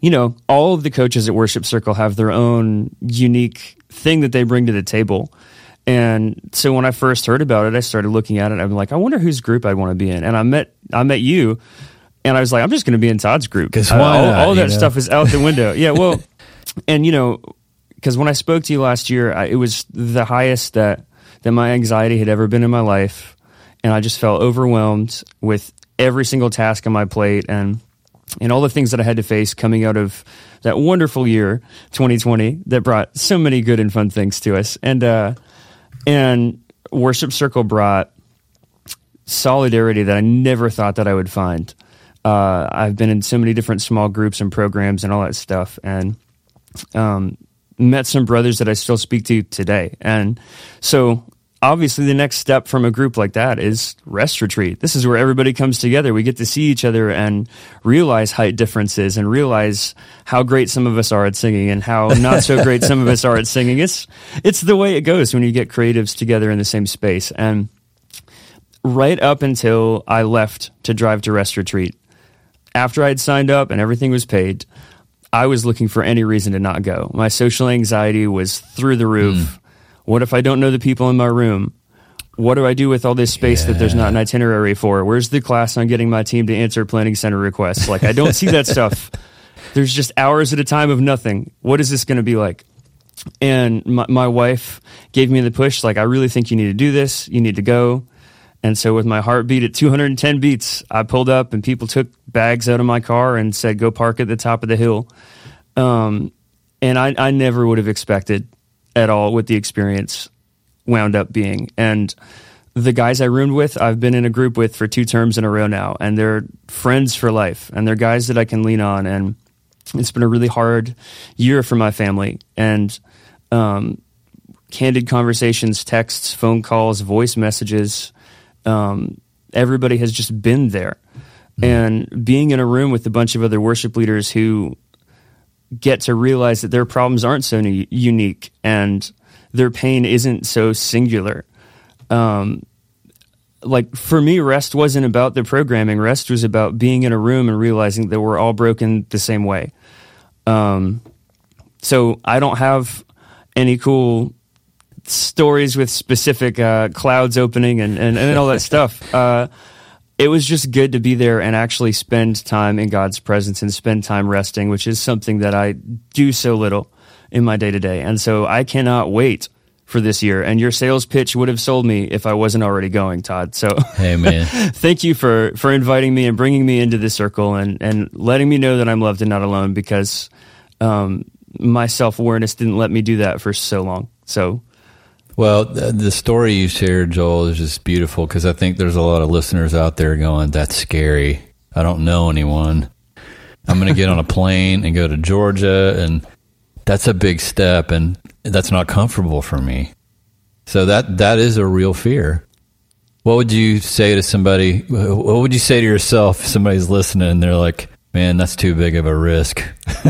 you 0.00 0.10
know, 0.10 0.36
all 0.48 0.74
of 0.74 0.82
the 0.82 0.90
coaches 0.90 1.28
at 1.28 1.34
Worship 1.34 1.64
Circle 1.64 1.94
have 1.94 2.16
their 2.16 2.30
own 2.30 2.94
unique 3.00 3.80
thing 3.88 4.20
that 4.20 4.32
they 4.32 4.42
bring 4.42 4.66
to 4.66 4.72
the 4.72 4.82
table. 4.82 5.32
And 5.86 6.38
so 6.52 6.72
when 6.74 6.84
I 6.84 6.90
first 6.90 7.24
heard 7.26 7.40
about 7.42 7.66
it, 7.66 7.74
I 7.76 7.80
started 7.80 8.08
looking 8.08 8.38
at 8.38 8.52
it. 8.52 8.60
I'm 8.60 8.72
like, 8.72 8.92
I 8.92 8.96
wonder 8.96 9.18
whose 9.18 9.40
group 9.40 9.64
I'd 9.64 9.74
want 9.74 9.90
to 9.90 9.94
be 9.94 10.10
in. 10.10 10.22
And 10.24 10.36
I 10.36 10.42
met 10.42 10.74
I 10.92 11.02
met 11.04 11.20
you, 11.20 11.58
and 12.24 12.36
I 12.36 12.40
was 12.40 12.52
like, 12.52 12.62
I'm 12.62 12.70
just 12.70 12.84
going 12.86 12.92
to 12.92 12.98
be 12.98 13.08
in 13.08 13.18
Todd's 13.18 13.46
group 13.46 13.72
'Cause 13.72 13.90
Uh, 13.90 13.96
all, 13.96 14.34
all 14.48 14.54
that 14.56 14.68
know? 14.68 14.76
stuff 14.76 14.96
is 14.96 15.08
out 15.08 15.28
the 15.28 15.40
window. 15.40 15.72
yeah, 15.72 15.90
well, 15.92 16.20
and 16.86 17.04
you 17.06 17.12
know, 17.12 17.40
because 17.94 18.18
when 18.18 18.28
I 18.28 18.32
spoke 18.32 18.64
to 18.64 18.72
you 18.72 18.80
last 18.80 19.10
year, 19.10 19.32
I, 19.32 19.46
it 19.46 19.54
was 19.56 19.84
the 19.90 20.24
highest 20.24 20.74
that 20.74 21.06
that 21.42 21.52
my 21.52 21.72
anxiety 21.72 22.18
had 22.18 22.28
ever 22.28 22.46
been 22.46 22.62
in 22.62 22.70
my 22.70 22.80
life, 22.80 23.36
and 23.82 23.92
I 23.92 24.00
just 24.00 24.18
felt 24.18 24.42
overwhelmed 24.42 25.22
with 25.40 25.72
every 25.98 26.24
single 26.24 26.50
task 26.50 26.86
on 26.86 26.92
my 26.92 27.04
plate 27.04 27.46
and 27.48 27.80
and 28.40 28.50
all 28.50 28.60
the 28.60 28.68
things 28.70 28.90
that 28.90 29.00
I 29.00 29.02
had 29.04 29.16
to 29.18 29.22
face 29.22 29.54
coming 29.54 29.84
out 29.84 29.96
of 29.96 30.24
that 30.62 30.78
wonderful 30.78 31.26
year 31.26 31.60
2020 31.92 32.60
that 32.66 32.82
brought 32.82 33.16
so 33.16 33.38
many 33.38 33.60
good 33.60 33.80
and 33.80 33.92
fun 33.92 34.10
things 34.10 34.40
to 34.40 34.56
us. 34.56 34.78
And 34.82 35.04
uh 35.04 35.34
and 36.06 36.62
worship 36.90 37.32
circle 37.32 37.64
brought 37.64 38.10
solidarity 39.26 40.04
that 40.04 40.16
I 40.16 40.20
never 40.20 40.70
thought 40.70 40.96
that 40.96 41.06
I 41.06 41.14
would 41.14 41.30
find. 41.30 41.72
Uh 42.24 42.68
I've 42.70 42.96
been 42.96 43.10
in 43.10 43.22
so 43.22 43.38
many 43.38 43.54
different 43.54 43.82
small 43.82 44.08
groups 44.08 44.40
and 44.40 44.50
programs 44.50 45.04
and 45.04 45.12
all 45.12 45.22
that 45.22 45.36
stuff 45.36 45.78
and 45.82 46.16
um 46.94 47.36
met 47.76 48.06
some 48.06 48.24
brothers 48.24 48.58
that 48.58 48.68
I 48.68 48.74
still 48.74 48.98
speak 48.98 49.24
to 49.26 49.42
today 49.42 49.96
and 50.00 50.38
so 50.80 51.24
obviously 51.64 52.04
the 52.04 52.14
next 52.14 52.36
step 52.36 52.68
from 52.68 52.84
a 52.84 52.90
group 52.90 53.16
like 53.16 53.32
that 53.32 53.58
is 53.58 53.96
rest 54.04 54.42
retreat. 54.42 54.80
This 54.80 54.94
is 54.94 55.06
where 55.06 55.16
everybody 55.16 55.52
comes 55.54 55.78
together. 55.78 56.12
We 56.12 56.22
get 56.22 56.36
to 56.36 56.46
see 56.46 56.64
each 56.64 56.84
other 56.84 57.10
and 57.10 57.48
realize 57.82 58.32
height 58.32 58.56
differences 58.56 59.16
and 59.16 59.28
realize 59.28 59.94
how 60.26 60.42
great 60.42 60.68
some 60.68 60.86
of 60.86 60.98
us 60.98 61.10
are 61.10 61.24
at 61.24 61.36
singing 61.36 61.70
and 61.70 61.82
how 61.82 62.08
not 62.08 62.42
so 62.42 62.62
great 62.62 62.84
some 62.84 63.00
of 63.00 63.08
us 63.08 63.24
are 63.24 63.36
at 63.36 63.46
singing. 63.46 63.78
It's 63.78 64.06
it's 64.44 64.60
the 64.60 64.76
way 64.76 64.96
it 64.96 65.02
goes 65.02 65.32
when 65.32 65.42
you 65.42 65.52
get 65.52 65.70
creatives 65.70 66.16
together 66.16 66.50
in 66.50 66.58
the 66.58 66.64
same 66.64 66.86
space. 66.86 67.30
And 67.30 67.68
right 68.84 69.20
up 69.20 69.42
until 69.42 70.04
I 70.06 70.22
left 70.22 70.70
to 70.84 70.92
drive 70.92 71.22
to 71.22 71.32
rest 71.32 71.56
retreat, 71.56 71.96
after 72.74 73.02
I'd 73.02 73.20
signed 73.20 73.50
up 73.50 73.70
and 73.70 73.80
everything 73.80 74.10
was 74.10 74.26
paid, 74.26 74.66
I 75.34 75.46
was 75.48 75.66
looking 75.66 75.88
for 75.88 76.04
any 76.04 76.22
reason 76.22 76.52
to 76.52 76.60
not 76.60 76.82
go. 76.82 77.10
My 77.12 77.26
social 77.26 77.68
anxiety 77.68 78.28
was 78.28 78.60
through 78.60 78.98
the 78.98 79.08
roof. 79.08 79.36
Hmm. 79.36 79.68
What 80.04 80.22
if 80.22 80.32
I 80.32 80.42
don't 80.42 80.60
know 80.60 80.70
the 80.70 80.78
people 80.78 81.10
in 81.10 81.16
my 81.16 81.26
room? 81.26 81.74
What 82.36 82.54
do 82.54 82.64
I 82.64 82.74
do 82.74 82.88
with 82.88 83.04
all 83.04 83.16
this 83.16 83.32
space 83.32 83.64
that 83.64 83.72
there's 83.76 83.96
not 83.96 84.10
an 84.10 84.16
itinerary 84.16 84.74
for? 84.74 85.04
Where's 85.04 85.30
the 85.30 85.40
class 85.40 85.76
on 85.76 85.88
getting 85.88 86.08
my 86.08 86.22
team 86.22 86.46
to 86.46 86.54
answer 86.54 86.84
planning 86.84 87.16
center 87.16 87.36
requests? 87.36 87.88
Like, 87.88 88.04
I 88.04 88.12
don't 88.12 88.32
see 88.32 88.46
that 88.46 88.66
stuff. 88.68 89.10
There's 89.72 89.92
just 89.92 90.12
hours 90.16 90.52
at 90.52 90.60
a 90.60 90.64
time 90.64 90.90
of 90.90 91.00
nothing. 91.00 91.50
What 91.62 91.80
is 91.80 91.90
this 91.90 92.04
going 92.04 92.18
to 92.18 92.22
be 92.22 92.36
like? 92.36 92.64
And 93.40 93.84
my, 93.86 94.06
my 94.08 94.28
wife 94.28 94.80
gave 95.10 95.32
me 95.32 95.40
the 95.40 95.50
push, 95.50 95.82
like, 95.82 95.96
I 95.96 96.02
really 96.02 96.28
think 96.28 96.52
you 96.52 96.56
need 96.56 96.66
to 96.68 96.74
do 96.74 96.92
this. 96.92 97.26
You 97.26 97.40
need 97.40 97.56
to 97.56 97.62
go. 97.62 98.06
And 98.64 98.78
so, 98.78 98.94
with 98.94 99.04
my 99.04 99.20
heartbeat 99.20 99.62
at 99.62 99.74
210 99.74 100.40
beats, 100.40 100.82
I 100.90 101.02
pulled 101.02 101.28
up 101.28 101.52
and 101.52 101.62
people 101.62 101.86
took 101.86 102.08
bags 102.26 102.66
out 102.66 102.80
of 102.80 102.86
my 102.86 102.98
car 102.98 103.36
and 103.36 103.54
said, 103.54 103.78
go 103.78 103.90
park 103.90 104.20
at 104.20 104.26
the 104.26 104.36
top 104.36 104.62
of 104.62 104.70
the 104.70 104.76
hill. 104.76 105.06
Um, 105.76 106.32
and 106.80 106.98
I, 106.98 107.14
I 107.18 107.30
never 107.30 107.66
would 107.66 107.76
have 107.76 107.88
expected 107.88 108.48
at 108.96 109.10
all 109.10 109.34
what 109.34 109.48
the 109.48 109.54
experience 109.54 110.30
wound 110.86 111.14
up 111.14 111.30
being. 111.30 111.70
And 111.76 112.14
the 112.72 112.94
guys 112.94 113.20
I 113.20 113.26
roomed 113.26 113.52
with, 113.52 113.80
I've 113.80 114.00
been 114.00 114.14
in 114.14 114.24
a 114.24 114.30
group 114.30 114.56
with 114.56 114.74
for 114.74 114.86
two 114.86 115.04
terms 115.04 115.36
in 115.36 115.44
a 115.44 115.50
row 115.50 115.66
now, 115.66 115.96
and 116.00 116.16
they're 116.16 116.44
friends 116.66 117.14
for 117.14 117.30
life, 117.30 117.70
and 117.74 117.86
they're 117.86 117.94
guys 117.96 118.28
that 118.28 118.38
I 118.38 118.46
can 118.46 118.62
lean 118.62 118.80
on. 118.80 119.06
And 119.06 119.34
it's 119.94 120.10
been 120.10 120.22
a 120.22 120.28
really 120.28 120.48
hard 120.48 120.94
year 121.36 121.62
for 121.62 121.76
my 121.76 121.90
family, 121.90 122.40
and 122.56 122.98
um, 123.52 124.00
candid 124.70 125.06
conversations, 125.06 125.84
texts, 125.84 126.32
phone 126.32 126.62
calls, 126.62 127.02
voice 127.02 127.36
messages. 127.36 128.12
Um, 128.64 129.20
everybody 129.52 129.98
has 129.98 130.12
just 130.12 130.40
been 130.40 130.68
there. 130.68 130.96
And 131.62 132.24
being 132.24 132.50
in 132.50 132.58
a 132.58 132.66
room 132.66 132.90
with 132.90 133.06
a 133.06 133.10
bunch 133.10 133.36
of 133.36 133.42
other 133.44 133.60
worship 133.60 133.96
leaders 133.96 134.30
who 134.30 134.76
get 135.78 136.02
to 136.02 136.14
realize 136.14 136.62
that 136.62 136.68
their 136.68 136.84
problems 136.84 137.24
aren't 137.24 137.44
so 137.44 137.58
u- 137.58 137.86
unique 137.90 138.50
and 138.62 139.10
their 139.52 139.70
pain 139.70 140.04
isn't 140.04 140.46
so 140.46 140.72
singular. 140.72 141.44
Um, 142.10 142.64
like 143.62 143.96
for 143.96 144.20
me, 144.20 144.40
rest 144.40 144.74
wasn't 144.74 145.06
about 145.06 145.34
the 145.34 145.44
programming. 145.44 145.98
Rest 145.98 146.28
was 146.28 146.44
about 146.44 146.76
being 146.76 147.04
in 147.04 147.12
a 147.12 147.18
room 147.18 147.48
and 147.48 147.58
realizing 147.58 148.08
that 148.08 148.20
we're 148.20 148.36
all 148.36 148.52
broken 148.52 149.06
the 149.10 149.18
same 149.18 149.44
way. 149.44 149.72
Um, 150.46 151.00
so 151.82 152.20
I 152.24 152.40
don't 152.40 152.58
have 152.58 153.04
any 153.56 153.78
cool 153.78 154.34
stories 155.06 155.76
with 155.76 155.90
specific 155.90 156.58
uh, 156.58 156.88
clouds 156.90 157.38
opening 157.38 157.80
and, 157.80 157.98
and, 157.98 158.18
and 158.18 158.38
all 158.38 158.48
that 158.48 158.60
stuff. 158.62 159.14
Uh, 159.14 159.48
it 160.18 160.28
was 160.28 160.46
just 160.46 160.70
good 160.70 160.92
to 160.92 161.00
be 161.00 161.14
there 161.14 161.40
and 161.40 161.56
actually 161.56 161.92
spend 161.92 162.44
time 162.44 162.78
in 162.78 162.88
God's 162.88 163.18
presence 163.18 163.62
and 163.62 163.72
spend 163.72 164.04
time 164.04 164.28
resting, 164.28 164.68
which 164.68 164.86
is 164.86 165.00
something 165.00 165.38
that 165.38 165.54
I 165.54 165.72
do 165.72 166.32
so 166.32 166.54
little 166.54 166.92
in 167.30 167.44
my 167.44 167.56
day 167.56 167.70
to 167.70 167.80
day. 167.80 168.00
And 168.00 168.20
so 168.20 168.46
I 168.46 168.64
cannot 168.64 169.10
wait 169.10 169.48
for 169.84 170.00
this 170.00 170.22
year. 170.22 170.42
And 170.42 170.60
your 170.60 170.70
sales 170.70 171.04
pitch 171.04 171.36
would 171.36 171.48
have 171.48 171.60
sold 171.60 171.84
me 171.84 172.04
if 172.04 172.26
I 172.26 172.32
wasn't 172.34 172.64
already 172.64 172.88
going, 172.88 173.22
Todd. 173.22 173.54
So 173.54 173.76
Hey, 173.96 174.16
man. 174.16 174.46
thank 174.72 175.04
you 175.04 175.14
for 175.14 175.52
for 175.56 175.72
inviting 175.72 176.14
me 176.14 176.26
and 176.26 176.36
bringing 176.36 176.64
me 176.64 176.80
into 176.80 176.96
this 176.96 177.14
circle 177.14 177.54
and 177.54 177.82
and 177.82 178.08
letting 178.12 178.48
me 178.48 178.58
know 178.58 178.78
that 178.78 178.88
I'm 178.88 179.00
loved 179.00 179.20
and 179.20 179.28
not 179.28 179.42
alone 179.42 179.74
because 179.74 180.30
um, 180.80 181.24
my 181.58 181.86
self 181.86 182.18
awareness 182.18 182.54
didn't 182.54 182.76
let 182.76 182.90
me 182.90 183.02
do 183.02 183.18
that 183.18 183.40
for 183.40 183.52
so 183.52 183.82
long. 183.82 184.08
So 184.24 184.62
Well, 185.36 185.64
the, 185.64 186.12
story 186.12 186.52
you 186.52 186.68
shared, 186.68 187.10
Joel, 187.10 187.46
is 187.46 187.58
just 187.58 187.82
beautiful 187.82 188.26
because 188.26 188.46
I 188.46 188.52
think 188.52 188.76
there's 188.76 188.94
a 188.94 189.02
lot 189.02 189.20
of 189.20 189.30
listeners 189.30 189.74
out 189.74 189.96
there 189.96 190.16
going, 190.16 190.50
"That's 190.50 190.76
scary. 190.76 191.40
I 191.74 191.82
don't 191.82 192.04
know 192.04 192.30
anyone. 192.30 192.88
I'm 193.66 193.80
going 193.80 193.88
to 193.88 193.94
get 193.94 194.08
on 194.08 194.20
a 194.20 194.24
plane 194.24 194.84
and 194.84 194.94
go 194.94 195.08
to 195.08 195.16
Georgia, 195.16 195.96
and 195.98 196.24
that's 196.84 197.08
a 197.08 197.14
big 197.14 197.40
step, 197.40 197.90
and 197.90 198.16
that's 198.44 198.70
not 198.70 198.86
comfortable 198.86 199.42
for 199.42 199.58
me." 199.58 199.92
So 200.66 200.86
that 200.86 201.18
that 201.18 201.40
is 201.40 201.56
a 201.56 201.66
real 201.66 201.94
fear. 201.94 202.46
What 203.24 203.36
would 203.36 203.50
you 203.50 203.78
say 203.78 204.14
to 204.14 204.22
somebody? 204.22 204.82
What 204.82 205.40
would 205.40 205.52
you 205.52 205.58
say 205.58 205.80
to 205.80 205.86
yourself 205.86 206.40
if 206.40 206.46
somebody's 206.46 206.88
listening 206.88 207.28
and 207.28 207.42
they're 207.42 207.56
like, 207.56 207.88
"Man, 208.12 208.36
that's 208.36 208.54
too 208.54 208.76
big 208.76 208.94
of 208.94 209.06
a 209.06 209.16
risk." 209.16 209.64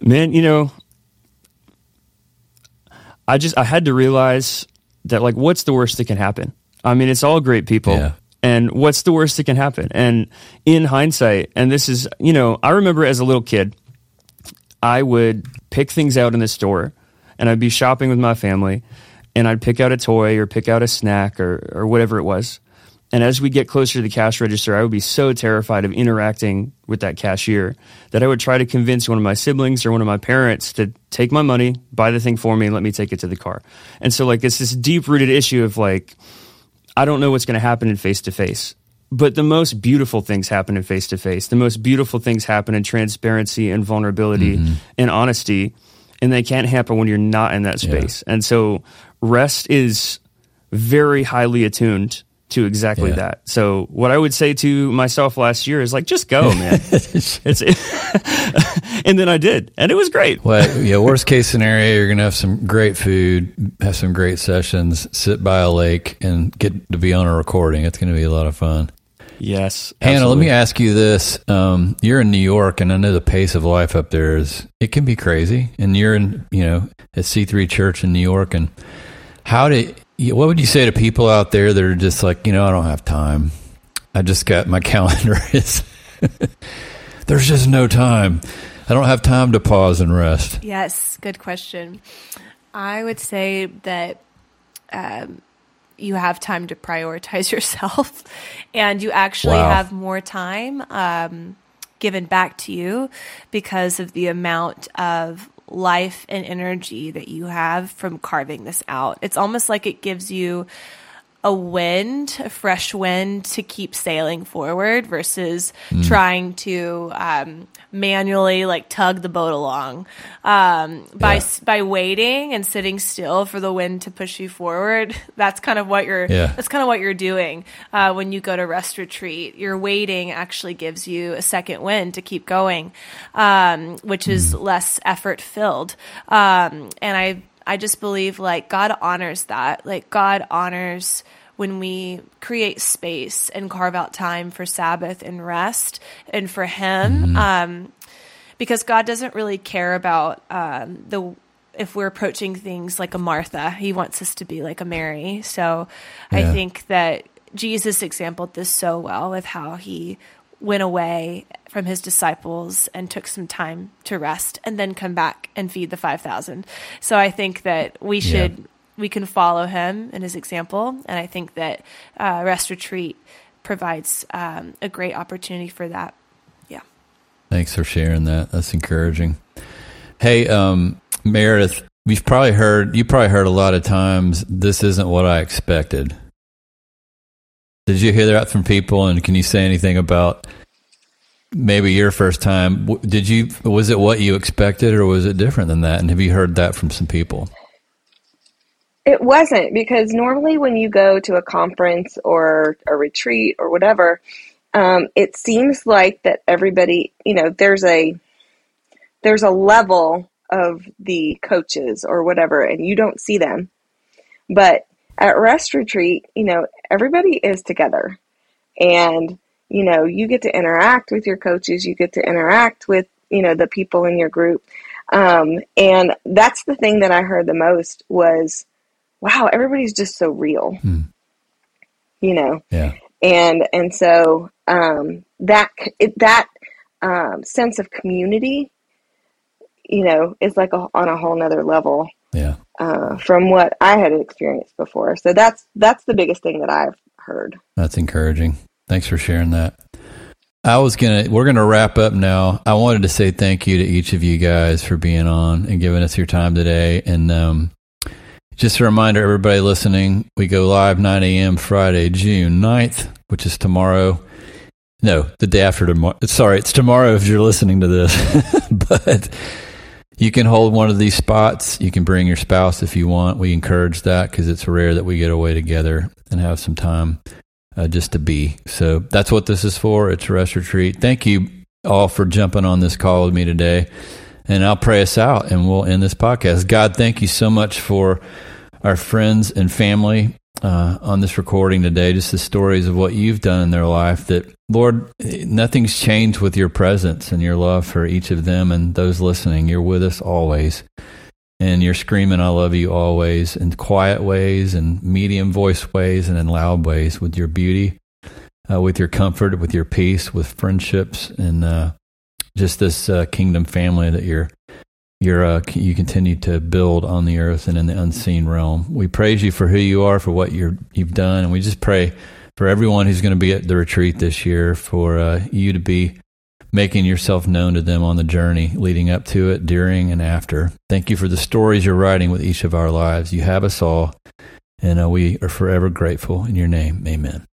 man, 0.00 0.32
you 0.32 0.42
know, 0.42 0.72
I 3.26 3.38
just 3.38 3.56
I 3.56 3.64
had 3.64 3.86
to 3.86 3.94
realize 3.94 4.66
that 5.06 5.22
like 5.22 5.34
what's 5.34 5.64
the 5.64 5.72
worst 5.72 5.96
that 5.98 6.06
can 6.06 6.16
happen? 6.16 6.52
I 6.84 6.94
mean, 6.94 7.08
it's 7.08 7.22
all 7.22 7.40
great 7.40 7.66
people. 7.66 7.94
Yeah. 7.94 8.12
And 8.42 8.70
what's 8.72 9.02
the 9.02 9.12
worst 9.12 9.38
that 9.38 9.44
can 9.44 9.56
happen? 9.56 9.88
And 9.92 10.28
in 10.66 10.84
hindsight, 10.84 11.50
and 11.56 11.72
this 11.72 11.88
is, 11.88 12.06
you 12.18 12.34
know, 12.34 12.58
I 12.62 12.70
remember 12.70 13.06
as 13.06 13.18
a 13.18 13.24
little 13.24 13.40
kid, 13.40 13.74
I 14.82 15.02
would 15.02 15.46
pick 15.70 15.90
things 15.90 16.18
out 16.18 16.34
in 16.34 16.40
the 16.40 16.48
store 16.48 16.92
and 17.38 17.48
I'd 17.48 17.58
be 17.58 17.70
shopping 17.70 18.10
with 18.10 18.18
my 18.18 18.34
family 18.34 18.82
and 19.34 19.48
I'd 19.48 19.62
pick 19.62 19.80
out 19.80 19.92
a 19.92 19.96
toy 19.96 20.36
or 20.36 20.46
pick 20.46 20.68
out 20.68 20.82
a 20.82 20.88
snack 20.88 21.40
or, 21.40 21.70
or 21.72 21.86
whatever 21.86 22.18
it 22.18 22.22
was. 22.22 22.60
And 23.14 23.22
as 23.22 23.40
we 23.40 23.48
get 23.48 23.68
closer 23.68 24.00
to 24.00 24.02
the 24.02 24.08
cash 24.08 24.40
register, 24.40 24.74
I 24.74 24.82
would 24.82 24.90
be 24.90 24.98
so 24.98 25.32
terrified 25.32 25.84
of 25.84 25.92
interacting 25.92 26.72
with 26.88 26.98
that 27.02 27.16
cashier 27.16 27.76
that 28.10 28.24
I 28.24 28.26
would 28.26 28.40
try 28.40 28.58
to 28.58 28.66
convince 28.66 29.08
one 29.08 29.18
of 29.18 29.22
my 29.22 29.34
siblings 29.34 29.86
or 29.86 29.92
one 29.92 30.00
of 30.00 30.06
my 30.08 30.16
parents 30.16 30.72
to 30.72 30.92
take 31.10 31.30
my 31.30 31.42
money, 31.42 31.76
buy 31.92 32.10
the 32.10 32.18
thing 32.18 32.36
for 32.36 32.56
me, 32.56 32.66
and 32.66 32.74
let 32.74 32.82
me 32.82 32.90
take 32.90 33.12
it 33.12 33.20
to 33.20 33.28
the 33.28 33.36
car. 33.36 33.62
And 34.00 34.12
so, 34.12 34.26
like, 34.26 34.42
it's 34.42 34.58
this 34.58 34.72
deep 34.72 35.06
rooted 35.06 35.28
issue 35.28 35.62
of 35.62 35.76
like, 35.78 36.16
I 36.96 37.04
don't 37.04 37.20
know 37.20 37.30
what's 37.30 37.44
going 37.44 37.54
to 37.54 37.60
happen 37.60 37.88
in 37.88 37.94
face 37.94 38.20
to 38.22 38.32
face. 38.32 38.74
But 39.12 39.36
the 39.36 39.44
most 39.44 39.74
beautiful 39.74 40.20
things 40.20 40.48
happen 40.48 40.76
in 40.76 40.82
face 40.82 41.06
to 41.06 41.16
face. 41.16 41.46
The 41.46 41.54
most 41.54 41.84
beautiful 41.84 42.18
things 42.18 42.44
happen 42.46 42.74
in 42.74 42.82
transparency 42.82 43.70
and 43.70 43.84
vulnerability 43.84 44.56
mm-hmm. 44.56 44.74
and 44.98 45.08
honesty. 45.08 45.72
And 46.20 46.32
they 46.32 46.42
can't 46.42 46.66
happen 46.66 46.96
when 46.96 47.06
you're 47.06 47.18
not 47.18 47.54
in 47.54 47.62
that 47.62 47.78
space. 47.78 48.22
And 48.22 48.44
so 48.44 48.82
rest 49.20 49.70
is 49.70 50.18
very 50.72 51.22
highly 51.22 51.62
attuned 51.62 52.24
to 52.54 52.64
exactly 52.64 53.10
Yeah. 53.10 53.16
that. 53.16 53.48
So 53.48 53.86
what 53.90 54.10
I 54.10 54.18
would 54.18 54.34
say 54.34 54.54
to 54.54 54.90
myself 54.92 55.36
last 55.36 55.66
year 55.66 55.80
is 55.80 55.92
like, 55.92 56.06
just 56.06 56.28
go, 56.28 56.48
man. 56.54 56.80
it's 56.92 57.38
and 59.04 59.18
then 59.18 59.28
I 59.28 59.38
did, 59.38 59.72
and 59.76 59.90
it 59.92 59.94
was 59.94 60.08
great. 60.08 60.44
Well, 60.44 60.80
yeah. 60.82 60.98
Worst 60.98 61.26
case 61.26 61.46
scenario, 61.46 61.94
you're 61.94 62.08
gonna 62.08 62.22
have 62.22 62.34
some 62.34 62.66
great 62.66 62.96
food, 62.96 63.72
have 63.80 63.96
some 63.96 64.12
great 64.12 64.38
sessions, 64.38 65.06
sit 65.16 65.42
by 65.44 65.58
a 65.60 65.70
lake, 65.70 66.16
and 66.20 66.56
get 66.58 66.90
to 66.92 66.98
be 66.98 67.12
on 67.12 67.26
a 67.26 67.34
recording. 67.34 67.84
It's 67.84 67.98
gonna 67.98 68.14
be 68.14 68.22
a 68.22 68.30
lot 68.30 68.46
of 68.46 68.56
fun. 68.56 68.90
Yes, 69.40 69.92
Hannah, 70.00 70.28
let 70.28 70.38
me 70.38 70.48
ask 70.48 70.78
you 70.78 70.94
this. 70.94 71.38
Um, 71.48 71.96
you're 72.00 72.20
in 72.20 72.30
New 72.30 72.38
York, 72.38 72.80
and 72.80 72.92
I 72.92 72.96
know 72.96 73.12
the 73.12 73.20
pace 73.20 73.54
of 73.56 73.64
life 73.64 73.96
up 73.96 74.10
there 74.10 74.36
is, 74.36 74.66
it 74.80 74.92
can 74.92 75.04
be 75.04 75.16
crazy. 75.16 75.70
And 75.78 75.96
you're 75.96 76.14
in, 76.14 76.46
you 76.52 76.64
know, 76.64 76.88
at 77.14 77.24
C3 77.24 77.68
Church 77.68 78.04
in 78.04 78.12
New 78.12 78.20
York. 78.20 78.54
And 78.54 78.68
how 79.44 79.68
do, 79.68 79.76
you- 79.80 79.94
what 80.18 80.48
would 80.48 80.60
you 80.60 80.66
say 80.66 80.84
to 80.86 80.92
people 80.92 81.28
out 81.28 81.50
there 81.50 81.72
that 81.72 81.82
are 81.82 81.94
just 81.94 82.22
like, 82.22 82.46
you 82.46 82.52
know, 82.52 82.64
I 82.64 82.70
don't 82.70 82.84
have 82.84 83.04
time. 83.04 83.50
I 84.14 84.22
just 84.22 84.46
got 84.46 84.66
my 84.68 84.80
calendar 84.92 85.36
is, 85.52 85.82
there's 87.26 87.46
just 87.46 87.68
no 87.68 87.86
time. 87.88 88.40
I 88.88 88.94
don't 88.94 89.06
have 89.06 89.22
time 89.22 89.52
to 89.52 89.60
pause 89.60 90.00
and 90.00 90.14
rest. 90.14 90.62
Yes, 90.62 91.16
good 91.20 91.38
question. 91.38 92.00
I 92.74 93.02
would 93.02 93.18
say 93.18 93.66
that 93.66 94.20
um, 94.92 95.40
you 95.96 96.14
have 96.16 96.38
time 96.38 96.66
to 96.68 96.74
prioritize 96.74 97.50
yourself 97.52 98.22
and 98.74 99.02
you 99.02 99.10
actually 99.10 99.56
Wow. 99.56 99.70
have 99.70 99.90
more 99.92 100.20
time 100.20 100.82
um, 100.90 101.56
given 101.98 102.26
back 102.26 102.58
to 102.58 102.72
you 102.72 103.08
because 103.50 104.00
of 104.00 104.12
the 104.12 104.26
amount 104.26 104.88
of 104.96 105.48
life 105.68 106.26
and 106.28 106.44
energy 106.44 107.10
that 107.10 107.28
you 107.28 107.46
have 107.46 107.90
from 107.90 108.18
carving 108.18 108.64
this 108.64 108.82
out. 108.88 109.18
It's 109.22 109.36
almost 109.36 109.68
like 109.68 109.86
it 109.86 110.02
gives 110.02 110.30
you 110.30 110.66
a 111.44 111.52
wind, 111.52 112.36
a 112.42 112.48
fresh 112.48 112.94
wind 112.94 113.44
to 113.44 113.62
keep 113.62 113.94
sailing 113.94 114.44
forward 114.44 115.06
versus 115.06 115.72
trying 116.02 116.54
to 116.54 117.12
um, 117.14 117.68
manually 117.92 118.64
like 118.64 118.88
tug 118.88 119.20
the 119.20 119.28
boat 119.28 119.52
along. 119.52 120.06
Um, 120.42 121.06
by 121.14 121.34
Yeah. 121.34 121.44
by 121.62 121.82
waiting 121.82 122.54
and 122.54 122.64
sitting 122.64 122.98
still 122.98 123.44
for 123.44 123.60
the 123.60 123.70
wind 123.72 124.02
to 124.02 124.10
push 124.10 124.40
you 124.40 124.48
forward, 124.48 125.14
that's 125.36 125.60
kind 125.60 125.78
of 125.78 125.86
what 125.86 126.06
you're. 126.06 126.24
Yeah. 126.24 126.46
That's 126.56 126.68
kind 126.68 126.80
of 126.82 126.88
what 126.88 126.98
you're 127.00 127.12
doing 127.14 127.66
uh, 127.92 128.14
when 128.14 128.32
you 128.32 128.40
go 128.40 128.56
to 128.56 128.62
rest 128.66 128.96
retreat. 128.96 129.54
Your 129.56 129.76
waiting 129.76 130.30
actually 130.30 130.74
gives 130.74 131.06
you 131.06 131.34
a 131.34 131.42
second 131.42 131.82
wind 131.82 132.14
to 132.14 132.22
keep 132.22 132.46
going, 132.46 132.90
um, 133.34 133.96
which 134.02 134.26
is 134.28 134.54
less 134.54 134.98
effort 135.04 135.42
filled. 135.42 135.94
Um, 136.28 136.88
and 137.02 137.16
I 137.16 137.42
I 137.66 137.76
just 137.76 138.00
believe 138.00 138.38
like 138.38 138.68
God 138.68 138.96
honors 139.00 139.44
that. 139.44 139.86
Like 139.86 140.10
God 140.10 140.46
honors 140.50 141.24
when 141.56 141.78
we 141.78 142.20
create 142.40 142.80
space 142.80 143.48
and 143.48 143.70
carve 143.70 143.94
out 143.94 144.12
time 144.12 144.50
for 144.50 144.66
Sabbath 144.66 145.22
and 145.22 145.44
rest 145.44 146.00
and 146.30 146.50
for 146.50 146.66
Him. 146.66 147.36
Um, 147.36 147.92
because 148.58 148.82
God 148.82 149.06
doesn't 149.06 149.34
really 149.34 149.58
care 149.58 149.94
about 149.94 150.42
um, 150.50 151.04
the 151.08 151.34
if 151.76 151.96
we're 151.96 152.06
approaching 152.06 152.54
things 152.54 153.00
like 153.00 153.14
a 153.14 153.18
Martha. 153.18 153.70
He 153.70 153.92
wants 153.92 154.22
us 154.22 154.36
to 154.36 154.44
be 154.44 154.62
like 154.62 154.80
a 154.80 154.84
Mary. 154.84 155.42
So 155.42 155.88
I 156.30 156.44
think 156.52 156.86
that 156.86 157.24
Jesus 157.54 158.02
exampled 158.02 158.54
this 158.54 158.68
so 158.68 158.98
well 158.98 159.30
with 159.30 159.44
how 159.44 159.76
he 159.76 160.18
went 160.64 160.82
away 160.82 161.44
from 161.68 161.84
his 161.84 162.00
disciples 162.00 162.88
and 162.94 163.10
took 163.10 163.26
some 163.26 163.46
time 163.46 163.90
to 164.04 164.18
rest 164.18 164.58
and 164.64 164.78
then 164.78 164.94
come 164.94 165.12
back 165.14 165.50
and 165.54 165.70
feed 165.70 165.90
the 165.90 165.96
5000 165.96 166.66
so 167.00 167.16
i 167.18 167.30
think 167.30 167.62
that 167.62 167.96
we 168.00 168.18
Yeah. 168.18 168.30
should 168.30 168.68
we 168.96 169.08
can 169.08 169.26
follow 169.26 169.66
him 169.66 170.10
and 170.12 170.22
his 170.22 170.34
example 170.34 170.96
and 171.06 171.18
i 171.18 171.26
think 171.26 171.54
that 171.54 171.82
uh, 172.18 172.42
rest 172.44 172.70
retreat 172.70 173.16
provides 173.62 174.24
um, 174.32 174.74
a 174.80 174.88
great 174.88 175.14
opportunity 175.14 175.68
for 175.68 175.86
that 175.88 176.14
yeah 176.68 176.80
Thanks 177.50 177.74
for 177.74 177.84
sharing 177.84 178.24
that. 178.24 178.50
That's 178.50 178.72
encouraging. 178.74 179.36
Hey, 180.20 180.48
um, 180.48 181.00
Meredith, 181.24 181.86
we've 182.06 182.24
probably 182.24 182.52
heard, 182.52 182.96
you 182.96 183.04
probably 183.04 183.28
heard 183.28 183.46
a 183.46 183.50
lot 183.50 183.74
of 183.74 183.82
times, 183.82 184.44
this 184.48 184.82
isn't 184.82 185.08
what 185.08 185.24
I 185.26 185.40
expected. 185.40 186.16
Did 187.86 188.00
you 188.00 188.12
hear 188.12 188.26
that 188.26 188.48
from 188.48 188.64
people? 188.64 189.06
And 189.08 189.22
can 189.22 189.34
you 189.34 189.42
say 189.42 189.64
anything 189.64 189.98
about 189.98 190.46
maybe 191.52 191.92
your 191.92 192.10
first 192.10 192.40
time? 192.40 192.86
Did 193.02 193.28
you, 193.28 193.48
was 193.62 193.90
it 193.90 193.98
what 193.98 194.20
you 194.20 194.36
expected 194.36 194.94
or 194.94 195.04
was 195.04 195.26
it 195.26 195.36
different 195.36 195.68
than 195.68 195.82
that? 195.82 196.00
And 196.00 196.08
have 196.08 196.20
you 196.20 196.32
heard 196.32 196.54
that 196.54 196.74
from 196.74 196.90
some 196.90 197.06
people? 197.06 197.48
It 199.04 199.20
wasn't 199.20 199.74
because 199.74 200.14
normally 200.14 200.56
when 200.56 200.78
you 200.78 200.88
go 200.88 201.20
to 201.20 201.34
a 201.34 201.42
conference 201.42 202.16
or 202.24 202.78
a 202.86 202.96
retreat 202.96 203.56
or 203.58 203.68
whatever, 203.68 204.22
um, 204.72 205.08
it 205.14 205.36
seems 205.36 205.86
like 205.86 206.22
that 206.22 206.40
everybody, 206.48 207.12
you 207.24 207.34
know, 207.34 207.50
there's 207.50 207.84
a 207.84 208.18
there's 209.22 209.42
a 209.42 209.50
level 209.50 210.30
of 210.50 210.86
the 210.98 211.38
coaches 211.42 212.04
or 212.06 212.24
whatever, 212.24 212.62
and 212.62 212.84
you 212.84 212.96
don't 212.96 213.20
see 213.20 213.38
them. 213.38 213.68
But 214.48 214.86
at 215.18 215.38
rest 215.38 215.74
retreat, 215.74 216.26
you 216.34 216.44
know, 216.44 216.66
everybody 216.90 217.36
is 217.36 217.62
together, 217.62 218.18
and 218.78 219.38
you 219.68 219.84
know, 219.84 220.04
you 220.04 220.26
get 220.26 220.42
to 220.42 220.56
interact 220.56 221.10
with 221.10 221.26
your 221.26 221.36
coaches, 221.36 221.84
you 221.84 221.94
get 221.94 222.12
to 222.14 222.20
interact 222.20 222.88
with 222.88 223.06
you 223.30 223.42
know 223.42 223.54
the 223.54 223.66
people 223.66 224.04
in 224.04 224.18
your 224.18 224.28
group, 224.28 224.62
um, 225.12 225.60
and 225.76 226.14
that's 226.24 226.64
the 226.64 226.76
thing 226.76 227.00
that 227.00 227.10
I 227.12 227.22
heard 227.22 227.46
the 227.46 227.54
most 227.54 228.02
was 228.08 228.66
wow, 229.20 229.48
everybody's 229.52 229.94
just 229.94 230.18
so 230.18 230.28
real. 230.30 230.72
Hmm. 230.82 231.00
You 232.20 232.34
know, 232.34 232.62
Yeah. 232.70 232.92
and 233.22 233.66
and 233.72 233.94
so 233.94 234.50
um, 234.66 235.24
that 235.40 235.70
it, 235.98 236.18
that 236.18 236.48
um, 237.02 237.42
sense 237.44 237.78
of 237.78 237.90
community, 237.90 238.70
you 239.84 240.04
know, 240.04 240.34
is 240.40 240.56
like 240.56 240.72
a, 240.72 240.86
on 240.94 241.08
a 241.08 241.16
whole 241.16 241.36
nother 241.36 241.62
level 241.64 242.08
Yeah. 242.32 242.56
Uh, 242.78 243.16
from 243.18 243.50
what 243.50 243.76
I 243.80 243.96
had 243.96 244.12
experienced 244.12 244.76
before. 244.76 245.16
So 245.16 245.32
that's 245.32 245.66
that's 245.74 246.04
the 246.04 246.14
biggest 246.14 246.42
thing 246.42 246.60
that 246.60 246.70
I've 246.70 246.96
heard. 247.18 247.58
That's 247.76 247.96
encouraging. 247.96 248.56
Thanks 248.88 249.06
for 249.06 249.16
sharing 249.16 249.50
that. 249.50 249.78
I 250.64 250.78
was 250.78 250.96
gonna 250.96 251.28
we're 251.28 251.44
gonna 251.44 251.64
wrap 251.64 251.98
up 251.98 252.14
now. 252.14 252.62
I 252.64 252.74
wanted 252.74 253.02
to 253.02 253.08
say 253.08 253.30
thank 253.30 253.66
you 253.66 253.78
to 253.78 253.84
each 253.84 254.12
of 254.14 254.22
you 254.22 254.38
guys 254.38 254.82
for 254.82 254.96
being 254.96 255.26
on 255.26 255.66
and 255.66 255.80
giving 255.80 256.02
us 256.02 256.16
your 256.16 256.26
time 256.26 256.54
today. 256.54 257.02
And 257.04 257.30
um, 257.30 257.70
just 258.56 258.80
a 258.80 258.84
reminder, 258.84 259.22
everybody 259.22 259.60
listening, 259.60 260.26
we 260.36 260.46
go 260.46 260.68
live 260.68 260.98
9 260.98 261.22
a.m. 261.22 261.56
Friday, 261.56 262.08
June 262.08 262.62
9th, 262.62 263.08
which 263.28 263.44
is 263.44 263.58
tomorrow. 263.58 264.22
No, 265.02 265.28
the 265.38 265.46
day 265.46 265.60
after 265.60 265.84
tomorrow. 265.84 266.16
Sorry, 266.24 266.58
it's 266.58 266.72
tomorrow 266.72 267.14
if 267.14 267.26
you're 267.26 267.42
listening 267.42 267.80
to 267.80 267.88
this. 267.88 268.68
but 268.70 269.28
you 270.16 270.30
can 270.30 270.46
hold 270.46 270.72
one 270.72 270.90
of 270.90 270.98
these 270.98 271.14
spots. 271.14 271.80
You 271.80 271.90
can 271.90 272.04
bring 272.04 272.26
your 272.26 272.36
spouse 272.36 272.82
if 272.82 272.96
you 272.96 273.08
want. 273.08 273.38
We 273.38 273.52
encourage 273.52 274.02
that 274.02 274.30
because 274.30 274.48
it's 274.48 274.68
rare 274.68 274.94
that 274.94 275.04
we 275.04 275.18
get 275.18 275.30
away 275.30 275.54
together 275.54 276.10
and 276.30 276.40
have 276.40 276.60
some 276.60 276.74
time 276.74 277.20
uh, 277.76 277.88
just 277.88 278.12
to 278.12 278.18
be. 278.18 278.56
So 278.66 279.00
that's 279.00 279.32
what 279.32 279.46
this 279.46 279.64
is 279.64 279.76
for. 279.76 280.10
It's 280.10 280.28
a 280.28 280.32
rest 280.32 280.56
retreat. 280.56 281.00
Thank 281.00 281.26
you 281.26 281.48
all 281.84 282.08
for 282.08 282.24
jumping 282.24 282.64
on 282.64 282.80
this 282.80 282.96
call 282.96 283.26
with 283.26 283.34
me 283.34 283.44
today. 283.44 283.90
And 284.46 284.64
I'll 284.64 284.76
pray 284.76 285.02
us 285.02 285.18
out 285.18 285.50
and 285.50 285.68
we'll 285.68 285.84
end 285.84 286.02
this 286.02 286.14
podcast. 286.14 286.68
God, 286.68 286.96
thank 286.96 287.22
you 287.22 287.28
so 287.28 287.50
much 287.50 287.80
for 287.80 288.20
our 288.82 288.96
friends 288.96 289.50
and 289.50 289.72
family 289.72 290.36
uh, 290.64 290.96
on 291.02 291.20
this 291.20 291.36
recording 291.36 291.82
today, 291.82 292.14
just 292.14 292.32
the 292.32 292.38
stories 292.38 292.88
of 292.88 292.96
what 292.96 293.12
you've 293.12 293.42
done 293.42 293.60
in 293.60 293.70
their 293.70 293.84
life. 293.84 294.28
That, 294.28 294.50
Lord, 294.70 295.12
nothing's 295.20 296.00
changed 296.00 296.40
with 296.40 296.56
your 296.56 296.70
presence 296.70 297.32
and 297.32 297.42
your 297.42 297.54
love 297.54 297.86
for 297.86 298.06
each 298.06 298.30
of 298.30 298.46
them 298.46 298.72
and 298.72 298.94
those 298.94 299.20
listening. 299.20 299.68
You're 299.68 299.82
with 299.82 300.02
us 300.02 300.22
always. 300.22 300.82
And 301.60 301.82
you're 301.82 301.94
screaming, 301.94 302.40
I 302.40 302.48
love 302.48 302.74
you 302.74 302.92
always, 302.92 303.56
in 303.56 303.72
quiet 303.74 304.22
ways 304.22 304.74
and 304.74 305.02
medium 305.02 305.52
voice 305.52 305.92
ways 305.92 306.30
and 306.30 306.38
in 306.38 306.48
loud 306.48 306.86
ways 306.86 307.20
with 307.20 307.36
your 307.36 307.46
beauty, 307.46 307.98
uh, 308.70 308.80
with 308.80 308.98
your 308.98 309.08
comfort, 309.08 309.58
with 309.58 309.74
your 309.74 309.84
peace, 309.84 310.32
with 310.32 310.50
friendships, 310.52 311.28
and 311.30 311.62
uh, 311.62 311.92
just 312.56 312.80
this 312.80 313.08
uh, 313.10 313.26
kingdom 313.26 313.64
family 313.64 314.10
that 314.10 314.24
you're 314.24 314.50
you're 315.20 315.44
uh, 315.44 315.62
you 315.72 315.94
continue 315.94 316.36
to 316.36 316.60
build 316.60 317.04
on 317.04 317.24
the 317.24 317.38
earth 317.38 317.68
and 317.68 317.78
in 317.78 317.86
the 317.86 317.98
unseen 317.98 318.46
realm. 318.46 318.92
We 318.92 319.08
praise 319.08 319.42
you 319.42 319.52
for 319.52 319.68
who 319.68 319.78
you 319.78 320.02
are, 320.02 320.18
for 320.18 320.32
what 320.32 320.52
you're 320.52 320.76
you've 320.92 321.14
done, 321.14 321.44
and 321.44 321.52
we 321.52 321.60
just 321.60 321.80
pray 321.80 322.12
for 322.56 322.68
everyone 322.68 323.06
who's 323.06 323.22
going 323.22 323.34
to 323.34 323.38
be 323.38 323.52
at 323.52 323.66
the 323.66 323.76
retreat 323.76 324.18
this 324.18 324.44
year, 324.44 324.74
for 324.74 325.18
uh, 325.18 325.44
you 325.50 325.72
to 325.72 325.78
be 325.78 326.18
making 326.72 327.04
yourself 327.04 327.46
known 327.46 327.74
to 327.74 327.82
them 327.82 328.02
on 328.02 328.16
the 328.16 328.24
journey 328.24 328.72
leading 328.74 329.08
up 329.08 329.24
to 329.26 329.50
it, 329.50 329.64
during 329.64 330.10
and 330.10 330.20
after. 330.20 330.72
Thank 330.88 331.08
you 331.08 331.16
for 331.16 331.28
the 331.28 331.36
stories 331.36 331.84
you're 331.84 331.94
writing 331.94 332.30
with 332.30 332.42
each 332.42 332.64
of 332.64 332.74
our 332.74 332.90
lives. 332.90 333.32
You 333.32 333.42
have 333.42 333.64
us 333.64 333.80
all, 333.80 334.14
and 334.80 335.00
uh, 335.00 335.08
we 335.08 335.38
are 335.38 335.48
forever 335.48 335.88
grateful. 335.88 336.44
In 336.44 336.56
your 336.56 336.68
name, 336.68 337.04
Amen. 337.06 337.46